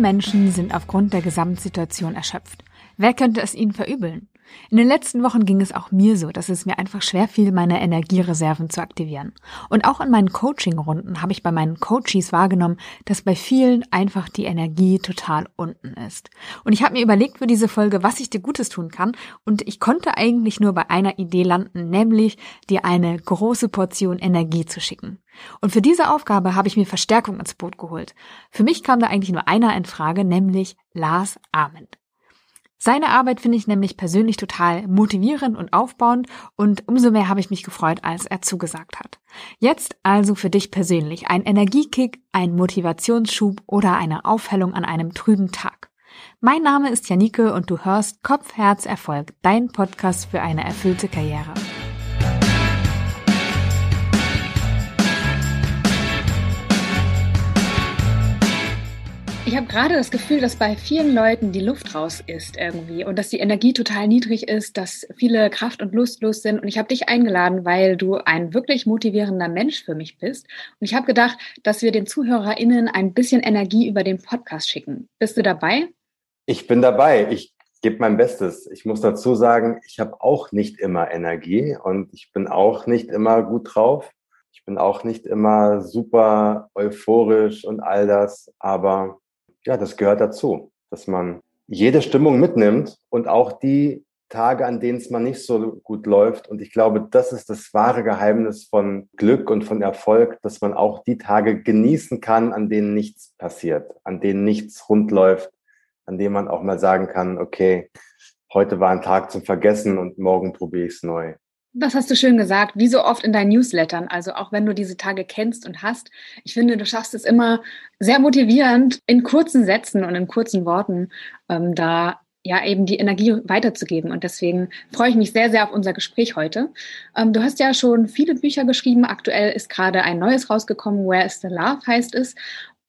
Menschen 0.00 0.50
sind 0.50 0.74
aufgrund 0.74 1.12
der 1.12 1.22
Gesamtsituation 1.22 2.14
erschöpft. 2.14 2.64
Wer 2.96 3.14
könnte 3.14 3.40
es 3.42 3.54
ihnen 3.54 3.72
verübeln? 3.72 4.29
In 4.70 4.76
den 4.76 4.86
letzten 4.86 5.22
Wochen 5.22 5.44
ging 5.44 5.60
es 5.60 5.72
auch 5.72 5.90
mir 5.90 6.16
so, 6.16 6.30
dass 6.30 6.48
es 6.48 6.64
mir 6.64 6.78
einfach 6.78 7.02
schwer 7.02 7.28
fiel, 7.28 7.52
meine 7.52 7.80
Energiereserven 7.80 8.70
zu 8.70 8.80
aktivieren. 8.80 9.32
Und 9.68 9.84
auch 9.84 10.00
in 10.00 10.10
meinen 10.10 10.32
Coaching-Runden 10.32 11.22
habe 11.22 11.32
ich 11.32 11.42
bei 11.42 11.50
meinen 11.50 11.80
Coaches 11.80 12.32
wahrgenommen, 12.32 12.76
dass 13.04 13.22
bei 13.22 13.34
vielen 13.34 13.84
einfach 13.90 14.28
die 14.28 14.44
Energie 14.44 14.98
total 14.98 15.48
unten 15.56 15.94
ist. 15.94 16.30
Und 16.64 16.72
ich 16.72 16.82
habe 16.82 16.94
mir 16.94 17.02
überlegt 17.02 17.38
für 17.38 17.46
diese 17.46 17.68
Folge, 17.68 18.02
was 18.02 18.20
ich 18.20 18.30
dir 18.30 18.40
Gutes 18.40 18.68
tun 18.68 18.90
kann. 18.90 19.12
Und 19.44 19.66
ich 19.66 19.80
konnte 19.80 20.16
eigentlich 20.16 20.60
nur 20.60 20.72
bei 20.72 20.88
einer 20.88 21.18
Idee 21.18 21.42
landen, 21.42 21.90
nämlich 21.90 22.38
dir 22.68 22.84
eine 22.84 23.18
große 23.18 23.68
Portion 23.68 24.18
Energie 24.18 24.66
zu 24.66 24.80
schicken. 24.80 25.18
Und 25.60 25.70
für 25.70 25.82
diese 25.82 26.12
Aufgabe 26.12 26.54
habe 26.54 26.68
ich 26.68 26.76
mir 26.76 26.86
Verstärkung 26.86 27.38
ins 27.38 27.54
Boot 27.54 27.78
geholt. 27.78 28.14
Für 28.50 28.64
mich 28.64 28.82
kam 28.82 29.00
da 29.00 29.06
eigentlich 29.06 29.32
nur 29.32 29.48
einer 29.48 29.76
in 29.76 29.84
Frage, 29.84 30.24
nämlich 30.24 30.76
Lars 30.92 31.38
Ahmed. 31.52 31.99
Seine 32.82 33.10
Arbeit 33.10 33.42
finde 33.42 33.58
ich 33.58 33.66
nämlich 33.66 33.98
persönlich 33.98 34.38
total 34.38 34.88
motivierend 34.88 35.54
und 35.54 35.74
aufbauend 35.74 36.28
und 36.56 36.88
umso 36.88 37.10
mehr 37.10 37.28
habe 37.28 37.38
ich 37.38 37.50
mich 37.50 37.62
gefreut, 37.62 37.98
als 38.04 38.24
er 38.24 38.40
zugesagt 38.40 38.98
hat. 38.98 39.20
Jetzt 39.58 39.96
also 40.02 40.34
für 40.34 40.48
dich 40.48 40.70
persönlich 40.70 41.26
ein 41.26 41.42
Energiekick, 41.42 42.22
ein 42.32 42.56
Motivationsschub 42.56 43.60
oder 43.66 43.98
eine 43.98 44.24
Aufhellung 44.24 44.72
an 44.72 44.86
einem 44.86 45.12
trüben 45.12 45.52
Tag. 45.52 45.90
Mein 46.40 46.62
Name 46.62 46.88
ist 46.88 47.10
Janike 47.10 47.52
und 47.52 47.70
du 47.70 47.84
hörst 47.84 48.22
Kopf, 48.22 48.56
Herz, 48.56 48.86
Erfolg, 48.86 49.34
dein 49.42 49.68
Podcast 49.68 50.30
für 50.30 50.40
eine 50.40 50.64
erfüllte 50.64 51.08
Karriere. 51.08 51.52
Ich 59.50 59.56
habe 59.56 59.66
gerade 59.66 59.94
das 59.96 60.12
Gefühl, 60.12 60.40
dass 60.40 60.54
bei 60.54 60.76
vielen 60.76 61.12
Leuten 61.12 61.50
die 61.50 61.58
Luft 61.58 61.96
raus 61.96 62.22
ist 62.24 62.56
irgendwie 62.56 63.04
und 63.04 63.18
dass 63.18 63.30
die 63.30 63.40
Energie 63.40 63.72
total 63.72 64.06
niedrig 64.06 64.46
ist, 64.46 64.76
dass 64.76 65.08
viele 65.16 65.50
kraft- 65.50 65.82
und 65.82 65.92
lustlos 65.92 66.40
sind. 66.40 66.60
Und 66.60 66.68
ich 66.68 66.78
habe 66.78 66.86
dich 66.86 67.08
eingeladen, 67.08 67.64
weil 67.64 67.96
du 67.96 68.14
ein 68.14 68.54
wirklich 68.54 68.86
motivierender 68.86 69.48
Mensch 69.48 69.82
für 69.82 69.96
mich 69.96 70.18
bist. 70.18 70.46
Und 70.78 70.84
ich 70.84 70.94
habe 70.94 71.04
gedacht, 71.04 71.36
dass 71.64 71.82
wir 71.82 71.90
den 71.90 72.06
ZuhörerInnen 72.06 72.86
ein 72.86 73.12
bisschen 73.12 73.40
Energie 73.40 73.88
über 73.88 74.04
den 74.04 74.22
Podcast 74.22 74.70
schicken. 74.70 75.08
Bist 75.18 75.36
du 75.36 75.42
dabei? 75.42 75.88
Ich 76.46 76.68
bin 76.68 76.80
dabei. 76.80 77.26
Ich 77.32 77.52
gebe 77.82 77.96
mein 77.98 78.16
Bestes. 78.16 78.70
Ich 78.70 78.84
muss 78.84 79.00
dazu 79.00 79.34
sagen, 79.34 79.80
ich 79.84 79.98
habe 79.98 80.20
auch 80.20 80.52
nicht 80.52 80.78
immer 80.78 81.10
Energie 81.10 81.76
und 81.82 82.14
ich 82.14 82.30
bin 82.32 82.46
auch 82.46 82.86
nicht 82.86 83.08
immer 83.08 83.42
gut 83.42 83.74
drauf. 83.74 84.12
Ich 84.52 84.64
bin 84.64 84.78
auch 84.78 85.02
nicht 85.02 85.26
immer 85.26 85.80
super 85.82 86.70
euphorisch 86.76 87.64
und 87.64 87.80
all 87.80 88.06
das, 88.06 88.52
aber 88.60 89.19
ja, 89.64 89.76
das 89.76 89.96
gehört 89.96 90.20
dazu, 90.20 90.72
dass 90.90 91.06
man 91.06 91.40
jede 91.66 92.02
Stimmung 92.02 92.40
mitnimmt 92.40 92.98
und 93.10 93.28
auch 93.28 93.52
die 93.52 94.04
Tage, 94.28 94.64
an 94.64 94.80
denen 94.80 94.98
es 94.98 95.10
mal 95.10 95.20
nicht 95.20 95.44
so 95.44 95.80
gut 95.82 96.06
läuft. 96.06 96.48
Und 96.48 96.62
ich 96.62 96.72
glaube, 96.72 97.06
das 97.10 97.32
ist 97.32 97.50
das 97.50 97.74
wahre 97.74 98.04
Geheimnis 98.04 98.64
von 98.64 99.08
Glück 99.16 99.50
und 99.50 99.64
von 99.64 99.82
Erfolg, 99.82 100.40
dass 100.42 100.60
man 100.60 100.72
auch 100.72 101.02
die 101.04 101.18
Tage 101.18 101.62
genießen 101.62 102.20
kann, 102.20 102.52
an 102.52 102.68
denen 102.70 102.94
nichts 102.94 103.34
passiert, 103.38 103.92
an 104.04 104.20
denen 104.20 104.44
nichts 104.44 104.88
rund 104.88 105.10
läuft, 105.10 105.50
an 106.06 106.16
denen 106.16 106.32
man 106.32 106.48
auch 106.48 106.62
mal 106.62 106.78
sagen 106.78 107.08
kann, 107.08 107.38
okay, 107.38 107.90
heute 108.52 108.80
war 108.80 108.90
ein 108.90 109.02
Tag 109.02 109.30
zum 109.30 109.42
Vergessen 109.42 109.98
und 109.98 110.18
morgen 110.18 110.52
probiere 110.52 110.86
ich 110.86 110.94
es 110.94 111.02
neu. 111.02 111.34
Das 111.72 111.94
hast 111.94 112.10
du 112.10 112.16
schön 112.16 112.36
gesagt, 112.36 112.72
wie 112.76 112.88
so 112.88 113.04
oft 113.04 113.24
in 113.24 113.32
deinen 113.32 113.50
Newslettern. 113.50 114.08
Also 114.08 114.32
auch 114.32 114.50
wenn 114.50 114.66
du 114.66 114.74
diese 114.74 114.96
Tage 114.96 115.24
kennst 115.24 115.66
und 115.66 115.82
hast, 115.82 116.10
ich 116.42 116.54
finde, 116.54 116.76
du 116.76 116.84
schaffst 116.84 117.14
es 117.14 117.24
immer 117.24 117.62
sehr 118.00 118.18
motivierend, 118.18 119.00
in 119.06 119.22
kurzen 119.22 119.64
Sätzen 119.64 120.04
und 120.04 120.16
in 120.16 120.26
kurzen 120.26 120.64
Worten 120.64 121.10
ähm, 121.48 121.76
da 121.76 122.20
ja 122.42 122.64
eben 122.64 122.86
die 122.86 122.96
Energie 122.96 123.36
weiterzugeben. 123.44 124.10
Und 124.10 124.24
deswegen 124.24 124.70
freue 124.92 125.10
ich 125.10 125.16
mich 125.16 125.32
sehr, 125.32 125.50
sehr 125.50 125.64
auf 125.64 125.72
unser 125.72 125.92
Gespräch 125.92 126.36
heute. 126.36 126.70
Ähm, 127.16 127.32
du 127.32 127.42
hast 127.42 127.60
ja 127.60 127.72
schon 127.72 128.08
viele 128.08 128.34
Bücher 128.34 128.64
geschrieben. 128.64 129.04
Aktuell 129.04 129.52
ist 129.52 129.68
gerade 129.68 130.02
ein 130.02 130.18
neues 130.18 130.50
rausgekommen, 130.50 131.06
Where 131.06 131.24
is 131.24 131.40
the 131.40 131.48
Love 131.48 131.86
heißt 131.86 132.14
es. 132.16 132.34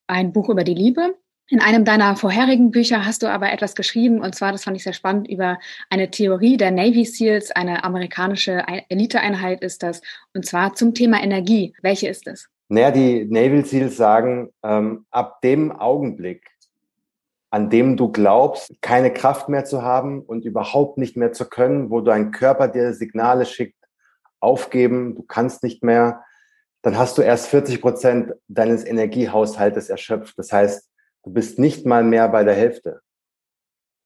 Ein 0.07 0.33
Buch 0.33 0.49
über 0.49 0.63
die 0.63 0.73
Liebe. 0.73 1.15
In 1.51 1.59
einem 1.59 1.83
deiner 1.83 2.15
vorherigen 2.15 2.71
Bücher 2.71 3.05
hast 3.05 3.23
du 3.23 3.27
aber 3.27 3.51
etwas 3.51 3.75
geschrieben, 3.75 4.21
und 4.21 4.33
zwar, 4.33 4.53
das 4.53 4.63
fand 4.63 4.77
ich 4.77 4.83
sehr 4.83 4.93
spannend, 4.93 5.27
über 5.27 5.59
eine 5.89 6.09
Theorie 6.09 6.55
der 6.55 6.71
Navy 6.71 7.03
SEALs, 7.03 7.51
eine 7.51 7.83
amerikanische 7.83 8.63
Eliteeinheit 8.87 9.61
ist 9.61 9.83
das, 9.83 10.01
und 10.33 10.45
zwar 10.45 10.75
zum 10.75 10.93
Thema 10.93 11.21
Energie. 11.21 11.73
Welche 11.81 12.07
ist 12.07 12.25
es? 12.25 12.47
Naja, 12.69 12.91
die 12.91 13.25
Navy 13.25 13.63
SEALs 13.63 13.97
sagen, 13.97 14.53
ähm, 14.63 15.05
ab 15.11 15.41
dem 15.41 15.73
Augenblick, 15.73 16.47
an 17.49 17.69
dem 17.69 17.97
du 17.97 18.09
glaubst, 18.13 18.71
keine 18.79 19.11
Kraft 19.11 19.49
mehr 19.49 19.65
zu 19.65 19.81
haben 19.81 20.21
und 20.21 20.45
überhaupt 20.45 20.97
nicht 20.97 21.17
mehr 21.17 21.33
zu 21.33 21.49
können, 21.49 21.89
wo 21.89 21.99
dein 21.99 22.31
Körper 22.31 22.69
dir 22.69 22.93
Signale 22.93 23.45
schickt, 23.45 23.75
aufgeben, 24.39 25.15
du 25.15 25.23
kannst 25.23 25.63
nicht 25.63 25.83
mehr, 25.83 26.23
dann 26.81 26.97
hast 26.97 27.17
du 27.17 27.21
erst 27.21 27.47
40 27.47 27.81
Prozent 27.81 28.31
deines 28.47 28.85
Energiehaushaltes 28.85 29.89
erschöpft. 29.89 30.39
Das 30.39 30.53
heißt, 30.53 30.87
Du 31.23 31.31
bist 31.31 31.59
nicht 31.59 31.85
mal 31.85 32.03
mehr 32.03 32.27
bei 32.29 32.43
der 32.43 32.55
Hälfte. 32.55 33.01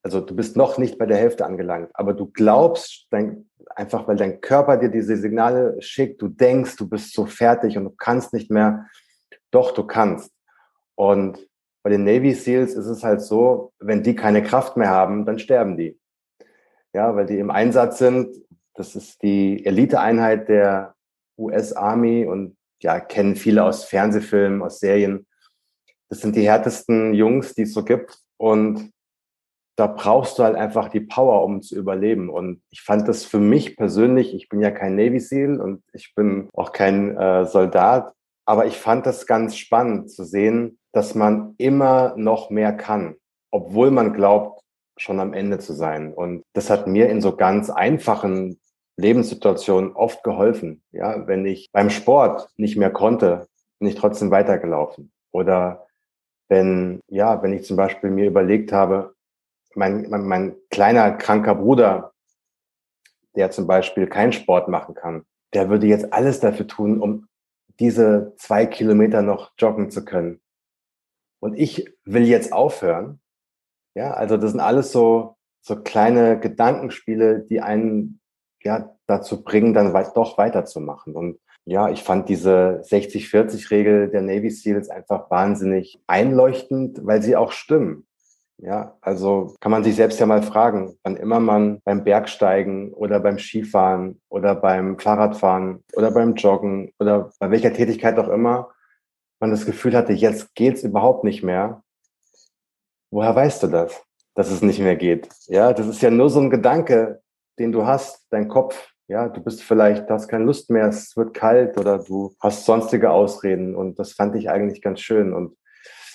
Also 0.02 0.20
du 0.20 0.36
bist 0.36 0.56
noch 0.56 0.78
nicht 0.78 0.98
bei 0.98 1.06
der 1.06 1.16
Hälfte 1.16 1.44
angelangt, 1.44 1.90
aber 1.94 2.14
du 2.14 2.26
glaubst, 2.26 3.08
dein, 3.10 3.50
einfach 3.74 4.06
weil 4.06 4.16
dein 4.16 4.40
Körper 4.40 4.76
dir 4.76 4.88
diese 4.88 5.16
Signale 5.16 5.82
schickt, 5.82 6.22
du 6.22 6.28
denkst, 6.28 6.76
du 6.76 6.88
bist 6.88 7.12
so 7.12 7.26
fertig 7.26 7.76
und 7.76 7.84
du 7.84 7.90
kannst 7.90 8.32
nicht 8.32 8.48
mehr. 8.48 8.86
Doch, 9.50 9.72
du 9.72 9.84
kannst. 9.84 10.32
Und 10.94 11.48
bei 11.82 11.90
den 11.90 12.04
Navy 12.04 12.34
SEALs 12.34 12.74
ist 12.74 12.86
es 12.86 13.02
halt 13.02 13.20
so, 13.20 13.72
wenn 13.80 14.02
die 14.02 14.14
keine 14.14 14.42
Kraft 14.42 14.76
mehr 14.76 14.90
haben, 14.90 15.24
dann 15.24 15.38
sterben 15.38 15.76
die. 15.76 15.98
Ja, 16.92 17.14
weil 17.16 17.26
die 17.26 17.38
im 17.38 17.50
Einsatz 17.50 17.98
sind. 17.98 18.34
Das 18.74 18.94
ist 18.94 19.22
die 19.22 19.64
Eliteeinheit 19.66 20.48
der 20.48 20.94
US 21.38 21.72
Army 21.72 22.26
und 22.26 22.56
ja, 22.80 23.00
kennen 23.00 23.36
viele 23.36 23.64
aus 23.64 23.84
Fernsehfilmen, 23.84 24.62
aus 24.62 24.80
Serien. 24.80 25.26
Das 26.08 26.20
sind 26.20 26.36
die 26.36 26.46
härtesten 26.46 27.14
Jungs, 27.14 27.54
die 27.54 27.62
es 27.62 27.74
so 27.74 27.84
gibt. 27.84 28.18
Und 28.38 28.92
da 29.76 29.86
brauchst 29.86 30.38
du 30.38 30.42
halt 30.42 30.56
einfach 30.56 30.88
die 30.88 31.00
Power, 31.00 31.44
um 31.44 31.60
zu 31.60 31.76
überleben. 31.76 32.30
Und 32.30 32.62
ich 32.70 32.80
fand 32.80 33.06
das 33.08 33.24
für 33.24 33.38
mich 33.38 33.76
persönlich, 33.76 34.34
ich 34.34 34.48
bin 34.48 34.60
ja 34.60 34.70
kein 34.70 34.96
Navy 34.96 35.20
SEAL 35.20 35.60
und 35.60 35.82
ich 35.92 36.14
bin 36.14 36.48
auch 36.54 36.72
kein 36.72 37.16
äh, 37.16 37.44
Soldat, 37.44 38.12
aber 38.46 38.66
ich 38.66 38.78
fand 38.78 39.04
das 39.04 39.26
ganz 39.26 39.56
spannend 39.56 40.10
zu 40.10 40.24
sehen, 40.24 40.78
dass 40.92 41.14
man 41.14 41.54
immer 41.58 42.14
noch 42.16 42.48
mehr 42.48 42.72
kann, 42.72 43.16
obwohl 43.50 43.90
man 43.90 44.14
glaubt, 44.14 44.62
schon 44.98 45.20
am 45.20 45.34
Ende 45.34 45.58
zu 45.58 45.74
sein. 45.74 46.14
Und 46.14 46.42
das 46.54 46.70
hat 46.70 46.86
mir 46.86 47.10
in 47.10 47.20
so 47.20 47.36
ganz 47.36 47.68
einfachen 47.68 48.58
Lebenssituationen 48.96 49.92
oft 49.92 50.24
geholfen. 50.24 50.82
Ja, 50.90 51.26
wenn 51.26 51.44
ich 51.44 51.68
beim 51.70 51.90
Sport 51.90 52.48
nicht 52.56 52.78
mehr 52.78 52.90
konnte, 52.90 53.46
bin 53.78 53.90
ich 53.90 53.96
trotzdem 53.96 54.30
weitergelaufen. 54.30 55.12
Oder 55.32 55.85
wenn, 56.48 57.00
ja, 57.08 57.42
wenn 57.42 57.52
ich 57.52 57.64
zum 57.64 57.76
Beispiel 57.76 58.10
mir 58.10 58.26
überlegt 58.26 58.72
habe, 58.72 59.14
mein, 59.74 60.08
mein, 60.08 60.26
mein 60.26 60.56
kleiner 60.70 61.12
kranker 61.12 61.54
Bruder, 61.54 62.12
der 63.34 63.50
zum 63.50 63.66
Beispiel 63.66 64.06
keinen 64.06 64.32
Sport 64.32 64.68
machen 64.68 64.94
kann, 64.94 65.24
der 65.52 65.68
würde 65.68 65.86
jetzt 65.86 66.12
alles 66.12 66.40
dafür 66.40 66.66
tun, 66.66 67.00
um 67.00 67.28
diese 67.78 68.34
zwei 68.36 68.66
Kilometer 68.66 69.22
noch 69.22 69.52
joggen 69.58 69.90
zu 69.90 70.04
können. 70.04 70.40
Und 71.40 71.54
ich 71.54 71.92
will 72.04 72.24
jetzt 72.24 72.52
aufhören. 72.52 73.20
Ja, 73.94 74.12
also 74.12 74.36
das 74.36 74.52
sind 74.52 74.60
alles 74.60 74.92
so, 74.92 75.36
so 75.60 75.76
kleine 75.82 76.40
Gedankenspiele, 76.40 77.40
die 77.40 77.60
einen 77.60 78.20
ja 78.62 78.96
dazu 79.06 79.44
bringen, 79.44 79.74
dann 79.74 79.92
doch 80.14 80.38
weiterzumachen. 80.38 81.14
Und 81.14 81.38
ja, 81.66 81.88
ich 81.90 82.04
fand 82.04 82.28
diese 82.28 82.80
60-40-Regel 82.84 84.08
der 84.08 84.22
Navy 84.22 84.50
SEALs 84.50 84.88
einfach 84.88 85.28
wahnsinnig 85.30 86.00
einleuchtend, 86.06 87.00
weil 87.04 87.22
sie 87.22 87.34
auch 87.34 87.50
stimmen. 87.50 88.06
Ja, 88.58 88.96
also 89.02 89.54
kann 89.60 89.72
man 89.72 89.84
sich 89.84 89.96
selbst 89.96 90.18
ja 90.18 90.24
mal 90.24 90.42
fragen, 90.42 90.96
wann 91.02 91.16
immer 91.16 91.40
man 91.40 91.82
beim 91.84 92.04
Bergsteigen 92.04 92.94
oder 92.94 93.20
beim 93.20 93.38
Skifahren 93.38 94.20
oder 94.30 94.54
beim 94.54 94.98
Fahrradfahren 94.98 95.84
oder 95.94 96.10
beim 96.10 96.36
Joggen 96.36 96.92
oder 96.98 97.30
bei 97.38 97.50
welcher 97.50 97.74
Tätigkeit 97.74 98.18
auch 98.18 98.28
immer 98.28 98.70
man 99.40 99.50
das 99.50 99.66
Gefühl 99.66 99.94
hatte, 99.94 100.14
jetzt 100.14 100.54
geht's 100.54 100.84
überhaupt 100.84 101.24
nicht 101.24 101.42
mehr. 101.42 101.82
Woher 103.10 103.34
weißt 103.34 103.64
du 103.64 103.66
das, 103.66 104.02
dass 104.34 104.50
es 104.50 104.62
nicht 104.62 104.78
mehr 104.78 104.96
geht? 104.96 105.28
Ja, 105.48 105.74
das 105.74 105.86
ist 105.86 106.00
ja 106.00 106.10
nur 106.10 106.30
so 106.30 106.40
ein 106.40 106.48
Gedanke, 106.48 107.20
den 107.58 107.72
du 107.72 107.84
hast. 107.84 108.24
Dein 108.30 108.48
Kopf 108.48 108.94
ja, 109.08 109.28
du 109.28 109.40
bist 109.40 109.62
vielleicht, 109.62 110.10
hast 110.10 110.28
keine 110.28 110.44
Lust 110.44 110.70
mehr, 110.70 110.88
es 110.88 111.16
wird 111.16 111.34
kalt 111.34 111.78
oder 111.78 111.98
du 111.98 112.34
hast 112.40 112.64
sonstige 112.64 113.10
Ausreden. 113.10 113.76
Und 113.76 113.98
das 113.98 114.12
fand 114.12 114.34
ich 114.34 114.50
eigentlich 114.50 114.82
ganz 114.82 115.00
schön. 115.00 115.32
Und 115.32 115.56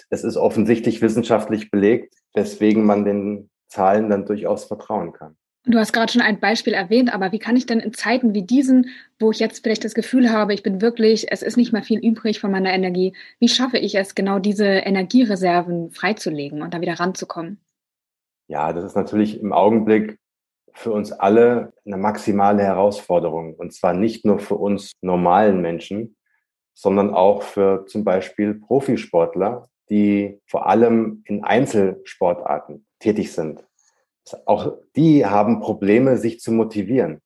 es 0.09 0.23
ist 0.23 0.38
offensichtlich 0.38 1.01
wissenschaftlich 1.01 1.71
belegt, 1.71 2.15
weswegen 2.33 2.83
man 2.83 3.05
den 3.05 3.49
Zahlen 3.67 4.09
dann 4.09 4.25
durchaus 4.25 4.65
vertrauen 4.65 5.13
kann. 5.13 5.38
Du 5.63 5.77
hast 5.77 5.93
gerade 5.93 6.11
schon 6.11 6.23
ein 6.23 6.39
Beispiel 6.39 6.73
erwähnt, 6.73 7.13
aber 7.13 7.31
wie 7.31 7.39
kann 7.39 7.55
ich 7.55 7.67
denn 7.67 7.79
in 7.79 7.93
Zeiten 7.93 8.33
wie 8.33 8.41
diesen, 8.41 8.89
wo 9.19 9.29
ich 9.29 9.39
jetzt 9.39 9.61
vielleicht 9.61 9.85
das 9.85 9.93
Gefühl 9.93 10.31
habe, 10.31 10.55
ich 10.55 10.63
bin 10.63 10.81
wirklich, 10.81 11.31
es 11.31 11.43
ist 11.43 11.55
nicht 11.55 11.71
mehr 11.71 11.83
viel 11.83 11.99
übrig 11.99 12.39
von 12.39 12.51
meiner 12.51 12.73
Energie, 12.73 13.13
wie 13.39 13.47
schaffe 13.47 13.77
ich 13.77 13.93
es, 13.93 14.15
genau 14.15 14.39
diese 14.39 14.65
Energiereserven 14.65 15.91
freizulegen 15.91 16.63
und 16.63 16.73
da 16.73 16.81
wieder 16.81 16.99
ranzukommen? 16.99 17.59
Ja, 18.47 18.73
das 18.73 18.83
ist 18.83 18.95
natürlich 18.95 19.39
im 19.39 19.53
Augenblick 19.53 20.17
für 20.73 20.91
uns 20.91 21.12
alle 21.12 21.73
eine 21.85 21.97
maximale 21.97 22.63
Herausforderung. 22.63 23.56
Und 23.56 23.73
zwar 23.73 23.94
nicht 23.94 24.25
nur 24.25 24.39
für 24.39 24.56
uns 24.56 24.94
normalen 25.01 25.62
Menschen, 25.62 26.15
sondern 26.73 27.13
auch 27.13 27.44
für 27.44 27.85
zum 27.88 28.03
Beispiel 28.03 28.56
Profisportler, 28.56 29.69
die 29.89 30.39
vor 30.45 30.68
allem 30.68 31.23
in 31.25 31.44
Einzelsportarten 31.44 32.85
tätig 33.00 33.33
sind. 33.33 33.65
Auch 34.45 34.77
die 34.95 35.25
haben 35.25 35.59
Probleme, 35.59 36.18
sich 36.18 36.39
zu 36.39 36.51
motivieren. 36.51 37.21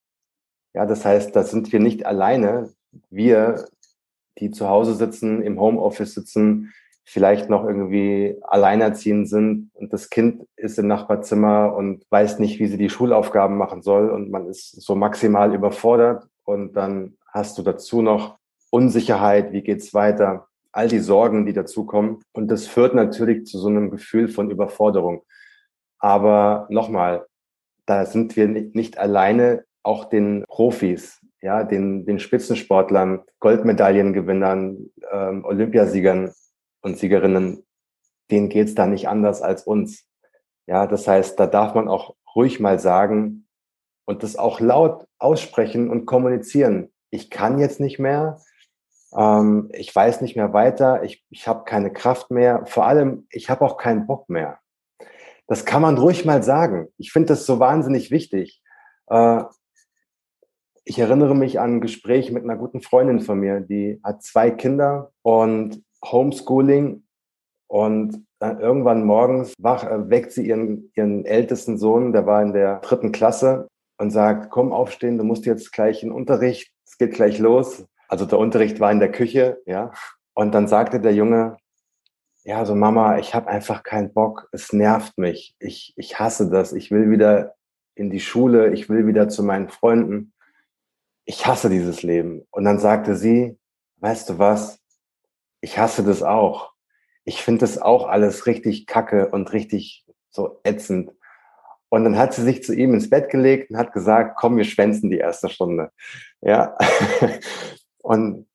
Ja, 0.73 0.85
das 0.85 1.05
heißt, 1.05 1.35
da 1.35 1.43
sind 1.43 1.71
wir 1.71 1.79
nicht 1.79 2.05
alleine. 2.05 2.73
Wir, 3.09 3.65
die 4.39 4.51
zu 4.51 4.67
Hause 4.67 4.95
sitzen, 4.95 5.41
im 5.41 5.59
Homeoffice 5.59 6.15
sitzen, 6.15 6.73
vielleicht 7.05 7.49
noch 7.49 7.65
irgendwie 7.65 8.35
alleinerziehend 8.41 9.29
sind 9.29 9.69
und 9.75 9.93
das 9.93 10.09
Kind 10.09 10.45
ist 10.55 10.79
im 10.79 10.87
Nachbarzimmer 10.87 11.73
und 11.75 12.03
weiß 12.09 12.39
nicht, 12.39 12.59
wie 12.59 12.67
sie 12.67 12.77
die 12.77 12.89
Schulaufgaben 12.89 13.57
machen 13.57 13.83
soll 13.83 14.09
und 14.09 14.31
man 14.31 14.47
ist 14.47 14.81
so 14.81 14.95
maximal 14.95 15.53
überfordert 15.53 16.27
und 16.43 16.73
dann 16.73 17.15
hast 17.27 17.57
du 17.57 17.61
dazu 17.61 18.01
noch 18.01 18.37
Unsicherheit, 18.71 19.53
wie 19.53 19.61
geht's 19.61 19.93
weiter, 19.93 20.47
all 20.71 20.87
die 20.87 20.99
Sorgen, 20.99 21.45
die 21.45 21.53
dazukommen 21.53 22.21
und 22.33 22.49
das 22.49 22.65
führt 22.65 22.95
natürlich 22.95 23.45
zu 23.45 23.59
so 23.59 23.67
einem 23.67 23.91
Gefühl 23.91 24.27
von 24.27 24.49
Überforderung. 24.49 25.23
Aber 25.99 26.65
nochmal, 26.69 27.25
da 27.85 28.05
sind 28.05 28.35
wir 28.35 28.47
nicht 28.47 28.97
alleine, 28.97 29.63
auch 29.83 30.05
den 30.05 30.43
Profis, 30.47 31.21
ja, 31.41 31.63
den, 31.63 32.07
den 32.07 32.17
Spitzensportlern, 32.17 33.21
Goldmedaillengewinnern, 33.39 34.89
ähm, 35.11 35.45
Olympiasiegern 35.45 36.31
und 36.85 36.99
Siegerinnen, 36.99 37.65
denen 38.29 38.47
geht's 38.47 38.75
da 38.75 38.85
nicht 38.85 39.09
anders 39.09 39.41
als 39.41 39.63
uns. 39.63 40.07
Ja, 40.67 40.85
das 40.85 41.07
heißt, 41.07 41.39
da 41.39 41.47
darf 41.47 41.73
man 41.73 41.87
auch 41.87 42.15
ruhig 42.35 42.59
mal 42.59 42.79
sagen 42.79 43.47
und 44.05 44.21
das 44.21 44.35
auch 44.35 44.59
laut 44.59 45.07
aussprechen 45.17 45.89
und 45.89 46.05
kommunizieren. 46.05 46.93
Ich 47.09 47.31
kann 47.31 47.57
jetzt 47.57 47.79
nicht 47.79 47.97
mehr, 47.97 48.39
ähm, 49.17 49.69
ich 49.73 49.93
weiß 49.95 50.21
nicht 50.21 50.35
mehr 50.35 50.53
weiter, 50.53 51.03
ich, 51.03 51.25
ich 51.29 51.47
habe 51.47 51.63
keine 51.65 51.91
Kraft 51.91 52.29
mehr, 52.29 52.65
vor 52.67 52.85
allem, 52.85 53.25
ich 53.31 53.49
habe 53.49 53.65
auch 53.65 53.77
keinen 53.77 54.05
Bock 54.05 54.29
mehr. 54.29 54.59
Das 55.47 55.65
kann 55.65 55.81
man 55.81 55.97
ruhig 55.97 56.23
mal 56.23 56.43
sagen. 56.43 56.87
Ich 56.97 57.11
finde 57.11 57.29
das 57.29 57.45
so 57.45 57.59
wahnsinnig 57.59 58.11
wichtig. 58.11 58.61
Äh, 59.07 59.43
ich 60.83 60.99
erinnere 60.99 61.35
mich 61.35 61.59
an 61.59 61.77
ein 61.77 61.81
Gespräch 61.81 62.31
mit 62.31 62.43
einer 62.43 62.57
guten 62.57 62.81
Freundin 62.81 63.21
von 63.21 63.39
mir, 63.39 63.59
die 63.59 63.99
hat 64.03 64.21
zwei 64.21 64.51
Kinder 64.51 65.11
und 65.23 65.83
Homeschooling 66.11 67.03
und 67.67 68.25
dann 68.39 68.59
irgendwann 68.59 69.05
morgens 69.05 69.53
wach, 69.59 69.83
äh, 69.83 70.09
weckt 70.09 70.31
sie 70.31 70.47
ihren, 70.47 70.91
ihren 70.95 71.25
ältesten 71.25 71.77
Sohn, 71.77 72.13
der 72.13 72.25
war 72.25 72.41
in 72.41 72.53
der 72.53 72.79
dritten 72.79 73.11
Klasse 73.11 73.67
und 73.97 74.11
sagt, 74.11 74.49
komm 74.49 74.71
aufstehen, 74.71 75.17
du 75.17 75.23
musst 75.23 75.45
jetzt 75.45 75.71
gleich 75.71 76.03
in 76.03 76.11
Unterricht, 76.11 76.71
es 76.85 76.97
geht 76.97 77.13
gleich 77.13 77.39
los. 77.39 77.85
Also 78.07 78.25
der 78.25 78.39
Unterricht 78.39 78.79
war 78.79 78.91
in 78.91 78.99
der 78.99 79.11
Küche, 79.11 79.61
ja. 79.65 79.91
Und 80.33 80.53
dann 80.53 80.67
sagte 80.67 80.99
der 80.99 81.13
Junge, 81.13 81.57
ja, 82.43 82.63
so 82.65 82.75
Mama, 82.75 83.17
ich 83.17 83.33
habe 83.33 83.47
einfach 83.47 83.83
keinen 83.83 84.13
Bock, 84.13 84.47
es 84.51 84.71
nervt 84.71 85.17
mich, 85.17 85.55
ich, 85.59 85.93
ich 85.97 86.19
hasse 86.19 86.49
das, 86.49 86.73
ich 86.73 86.91
will 86.91 87.09
wieder 87.09 87.55
in 87.95 88.11
die 88.11 88.19
Schule, 88.19 88.73
ich 88.73 88.89
will 88.89 89.07
wieder 89.07 89.29
zu 89.29 89.41
meinen 89.41 89.69
Freunden, 89.69 90.33
ich 91.25 91.47
hasse 91.47 91.69
dieses 91.69 92.03
Leben. 92.03 92.45
Und 92.51 92.65
dann 92.65 92.77
sagte 92.77 93.15
sie, 93.15 93.57
weißt 93.97 94.29
du 94.29 94.37
was, 94.37 94.79
ich 95.65 95.79
hasse 95.79 96.03
das 96.03 96.21
auch. 96.21 96.73
Ich 97.23 97.41
finde 97.41 97.61
das 97.61 97.81
auch 97.81 98.07
alles 98.07 98.45
richtig 98.45 98.85
kacke 98.85 99.29
und 99.29 99.51
richtig 99.51 100.05
so 100.29 100.59
ätzend. 100.63 101.11
Und 101.89 102.03
dann 102.03 102.19
hat 102.19 102.35
sie 102.35 102.43
sich 102.43 102.63
zu 102.63 102.75
ihm 102.75 102.93
ins 102.93 103.09
Bett 103.09 103.31
gelegt 103.31 103.71
und 103.71 103.77
hat 103.77 103.91
gesagt, 103.91 104.37
komm, 104.37 104.57
wir 104.57 104.63
schwänzen 104.63 105.09
die 105.09 105.17
erste 105.17 105.49
Stunde. 105.49 105.89
Ja. 106.41 106.77
und 108.03 108.47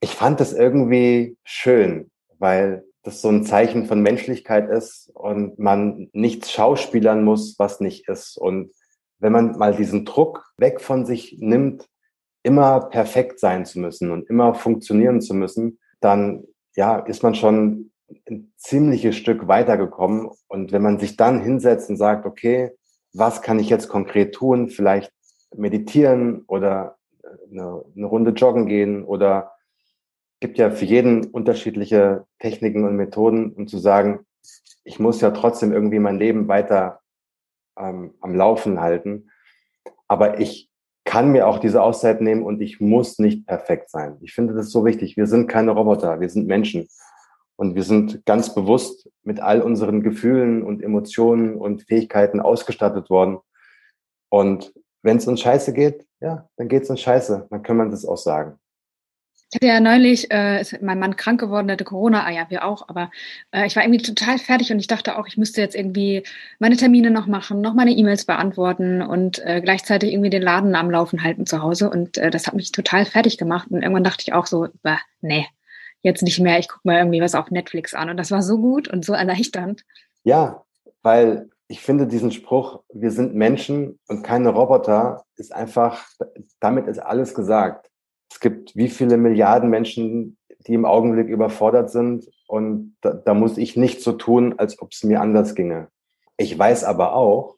ich 0.00 0.10
fand 0.10 0.40
das 0.40 0.52
irgendwie 0.52 1.36
schön, 1.44 2.10
weil 2.38 2.82
das 3.04 3.22
so 3.22 3.28
ein 3.28 3.44
Zeichen 3.44 3.86
von 3.86 4.02
Menschlichkeit 4.02 4.68
ist 4.68 5.08
und 5.14 5.56
man 5.60 6.08
nichts 6.12 6.50
schauspielern 6.50 7.22
muss, 7.22 7.60
was 7.60 7.78
nicht 7.78 8.08
ist. 8.08 8.36
Und 8.36 8.72
wenn 9.20 9.30
man 9.30 9.56
mal 9.56 9.76
diesen 9.76 10.04
Druck 10.04 10.52
weg 10.56 10.80
von 10.80 11.06
sich 11.06 11.36
nimmt, 11.38 11.88
immer 12.42 12.88
perfekt 12.88 13.38
sein 13.38 13.66
zu 13.66 13.78
müssen 13.78 14.10
und 14.10 14.28
immer 14.28 14.54
funktionieren 14.54 15.20
zu 15.20 15.32
müssen, 15.32 15.78
dann 16.00 16.44
ja, 16.74 16.98
ist 16.98 17.22
man 17.22 17.34
schon 17.34 17.90
ein 18.28 18.52
ziemliches 18.56 19.16
Stück 19.16 19.48
weitergekommen. 19.48 20.30
Und 20.48 20.72
wenn 20.72 20.82
man 20.82 20.98
sich 20.98 21.16
dann 21.16 21.42
hinsetzt 21.42 21.90
und 21.90 21.96
sagt, 21.96 22.26
okay, 22.26 22.72
was 23.12 23.42
kann 23.42 23.58
ich 23.58 23.68
jetzt 23.68 23.88
konkret 23.88 24.34
tun? 24.34 24.68
Vielleicht 24.68 25.12
meditieren 25.54 26.44
oder 26.46 26.96
eine, 27.50 27.84
eine 27.96 28.06
Runde 28.06 28.30
joggen 28.30 28.66
gehen 28.66 29.04
oder 29.04 29.52
gibt 30.40 30.58
ja 30.58 30.70
für 30.70 30.84
jeden 30.84 31.26
unterschiedliche 31.26 32.24
Techniken 32.38 32.84
und 32.84 32.96
Methoden, 32.96 33.52
um 33.52 33.66
zu 33.66 33.78
sagen, 33.78 34.26
ich 34.84 34.98
muss 34.98 35.20
ja 35.20 35.30
trotzdem 35.32 35.72
irgendwie 35.72 35.98
mein 35.98 36.18
Leben 36.18 36.48
weiter 36.48 37.00
ähm, 37.78 38.14
am 38.20 38.34
Laufen 38.34 38.80
halten. 38.80 39.30
Aber 40.08 40.40
ich 40.40 40.69
kann 41.10 41.32
mir 41.32 41.48
auch 41.48 41.58
diese 41.58 41.82
Auszeit 41.82 42.20
nehmen 42.20 42.44
und 42.44 42.60
ich 42.60 42.80
muss 42.80 43.18
nicht 43.18 43.44
perfekt 43.44 43.90
sein. 43.90 44.16
Ich 44.20 44.32
finde 44.32 44.54
das 44.54 44.70
so 44.70 44.84
wichtig. 44.84 45.16
Wir 45.16 45.26
sind 45.26 45.48
keine 45.48 45.72
Roboter, 45.72 46.20
wir 46.20 46.28
sind 46.28 46.46
Menschen. 46.46 46.86
Und 47.56 47.74
wir 47.74 47.82
sind 47.82 48.24
ganz 48.26 48.54
bewusst 48.54 49.10
mit 49.24 49.40
all 49.40 49.60
unseren 49.60 50.04
Gefühlen 50.04 50.62
und 50.62 50.80
Emotionen 50.80 51.56
und 51.56 51.82
Fähigkeiten 51.82 52.38
ausgestattet 52.38 53.10
worden. 53.10 53.38
Und 54.28 54.72
wenn 55.02 55.16
es 55.16 55.26
uns 55.26 55.40
scheiße 55.40 55.72
geht, 55.72 56.06
ja, 56.20 56.48
dann 56.56 56.68
geht 56.68 56.84
es 56.84 56.90
uns 56.90 57.00
scheiße. 57.00 57.48
Dann 57.50 57.62
kann 57.64 57.76
man 57.76 57.90
das 57.90 58.06
auch 58.06 58.16
sagen. 58.16 58.60
Ich 59.52 59.56
hatte 59.56 59.66
ja 59.66 59.80
neulich, 59.80 60.30
äh, 60.30 60.60
ist 60.60 60.80
mein 60.80 61.00
Mann 61.00 61.16
krank 61.16 61.40
geworden, 61.40 61.72
hatte 61.72 61.82
Corona, 61.82 62.24
ah 62.24 62.30
ja, 62.30 62.48
wir 62.50 62.64
auch, 62.64 62.88
aber 62.88 63.10
äh, 63.50 63.66
ich 63.66 63.74
war 63.74 63.82
irgendwie 63.82 64.00
total 64.00 64.38
fertig 64.38 64.70
und 64.70 64.78
ich 64.78 64.86
dachte 64.86 65.18
auch, 65.18 65.26
ich 65.26 65.36
müsste 65.36 65.60
jetzt 65.60 65.74
irgendwie 65.74 66.22
meine 66.60 66.76
Termine 66.76 67.10
noch 67.10 67.26
machen, 67.26 67.60
noch 67.60 67.74
meine 67.74 67.90
E-Mails 67.90 68.26
beantworten 68.26 69.02
und 69.02 69.44
äh, 69.44 69.60
gleichzeitig 69.60 70.12
irgendwie 70.12 70.30
den 70.30 70.42
Laden 70.42 70.76
am 70.76 70.88
Laufen 70.88 71.24
halten 71.24 71.46
zu 71.46 71.62
Hause. 71.62 71.90
Und 71.90 72.16
äh, 72.16 72.30
das 72.30 72.46
hat 72.46 72.54
mich 72.54 72.70
total 72.70 73.04
fertig 73.04 73.38
gemacht. 73.38 73.66
Und 73.72 73.82
irgendwann 73.82 74.04
dachte 74.04 74.22
ich 74.24 74.32
auch 74.32 74.46
so, 74.46 74.68
bah, 74.84 75.00
nee, 75.20 75.48
jetzt 76.02 76.22
nicht 76.22 76.38
mehr, 76.38 76.60
ich 76.60 76.68
gucke 76.68 76.86
mal 76.86 76.98
irgendwie 76.98 77.20
was 77.20 77.34
auf 77.34 77.50
Netflix 77.50 77.92
an. 77.92 78.08
Und 78.08 78.18
das 78.18 78.30
war 78.30 78.42
so 78.42 78.58
gut 78.58 78.86
und 78.86 79.04
so 79.04 79.14
erleichternd. 79.14 79.82
Ja, 80.22 80.64
weil 81.02 81.50
ich 81.66 81.80
finde 81.80 82.06
diesen 82.06 82.30
Spruch, 82.30 82.84
wir 82.94 83.10
sind 83.10 83.34
Menschen 83.34 83.98
und 84.06 84.22
keine 84.22 84.50
Roboter, 84.50 85.24
ist 85.34 85.52
einfach, 85.52 86.06
damit 86.60 86.86
ist 86.86 87.00
alles 87.00 87.34
gesagt 87.34 87.89
es 88.30 88.40
gibt 88.40 88.76
wie 88.76 88.88
viele 88.88 89.16
Milliarden 89.16 89.70
Menschen, 89.70 90.38
die 90.66 90.74
im 90.74 90.84
Augenblick 90.84 91.28
überfordert 91.28 91.90
sind 91.90 92.30
und 92.46 92.96
da, 93.00 93.12
da 93.12 93.34
muss 93.34 93.58
ich 93.58 93.76
nicht 93.76 94.02
so 94.02 94.12
tun, 94.12 94.54
als 94.58 94.80
ob 94.80 94.92
es 94.92 95.04
mir 95.04 95.20
anders 95.20 95.54
ginge. 95.54 95.88
Ich 96.36 96.58
weiß 96.58 96.84
aber 96.84 97.14
auch, 97.14 97.56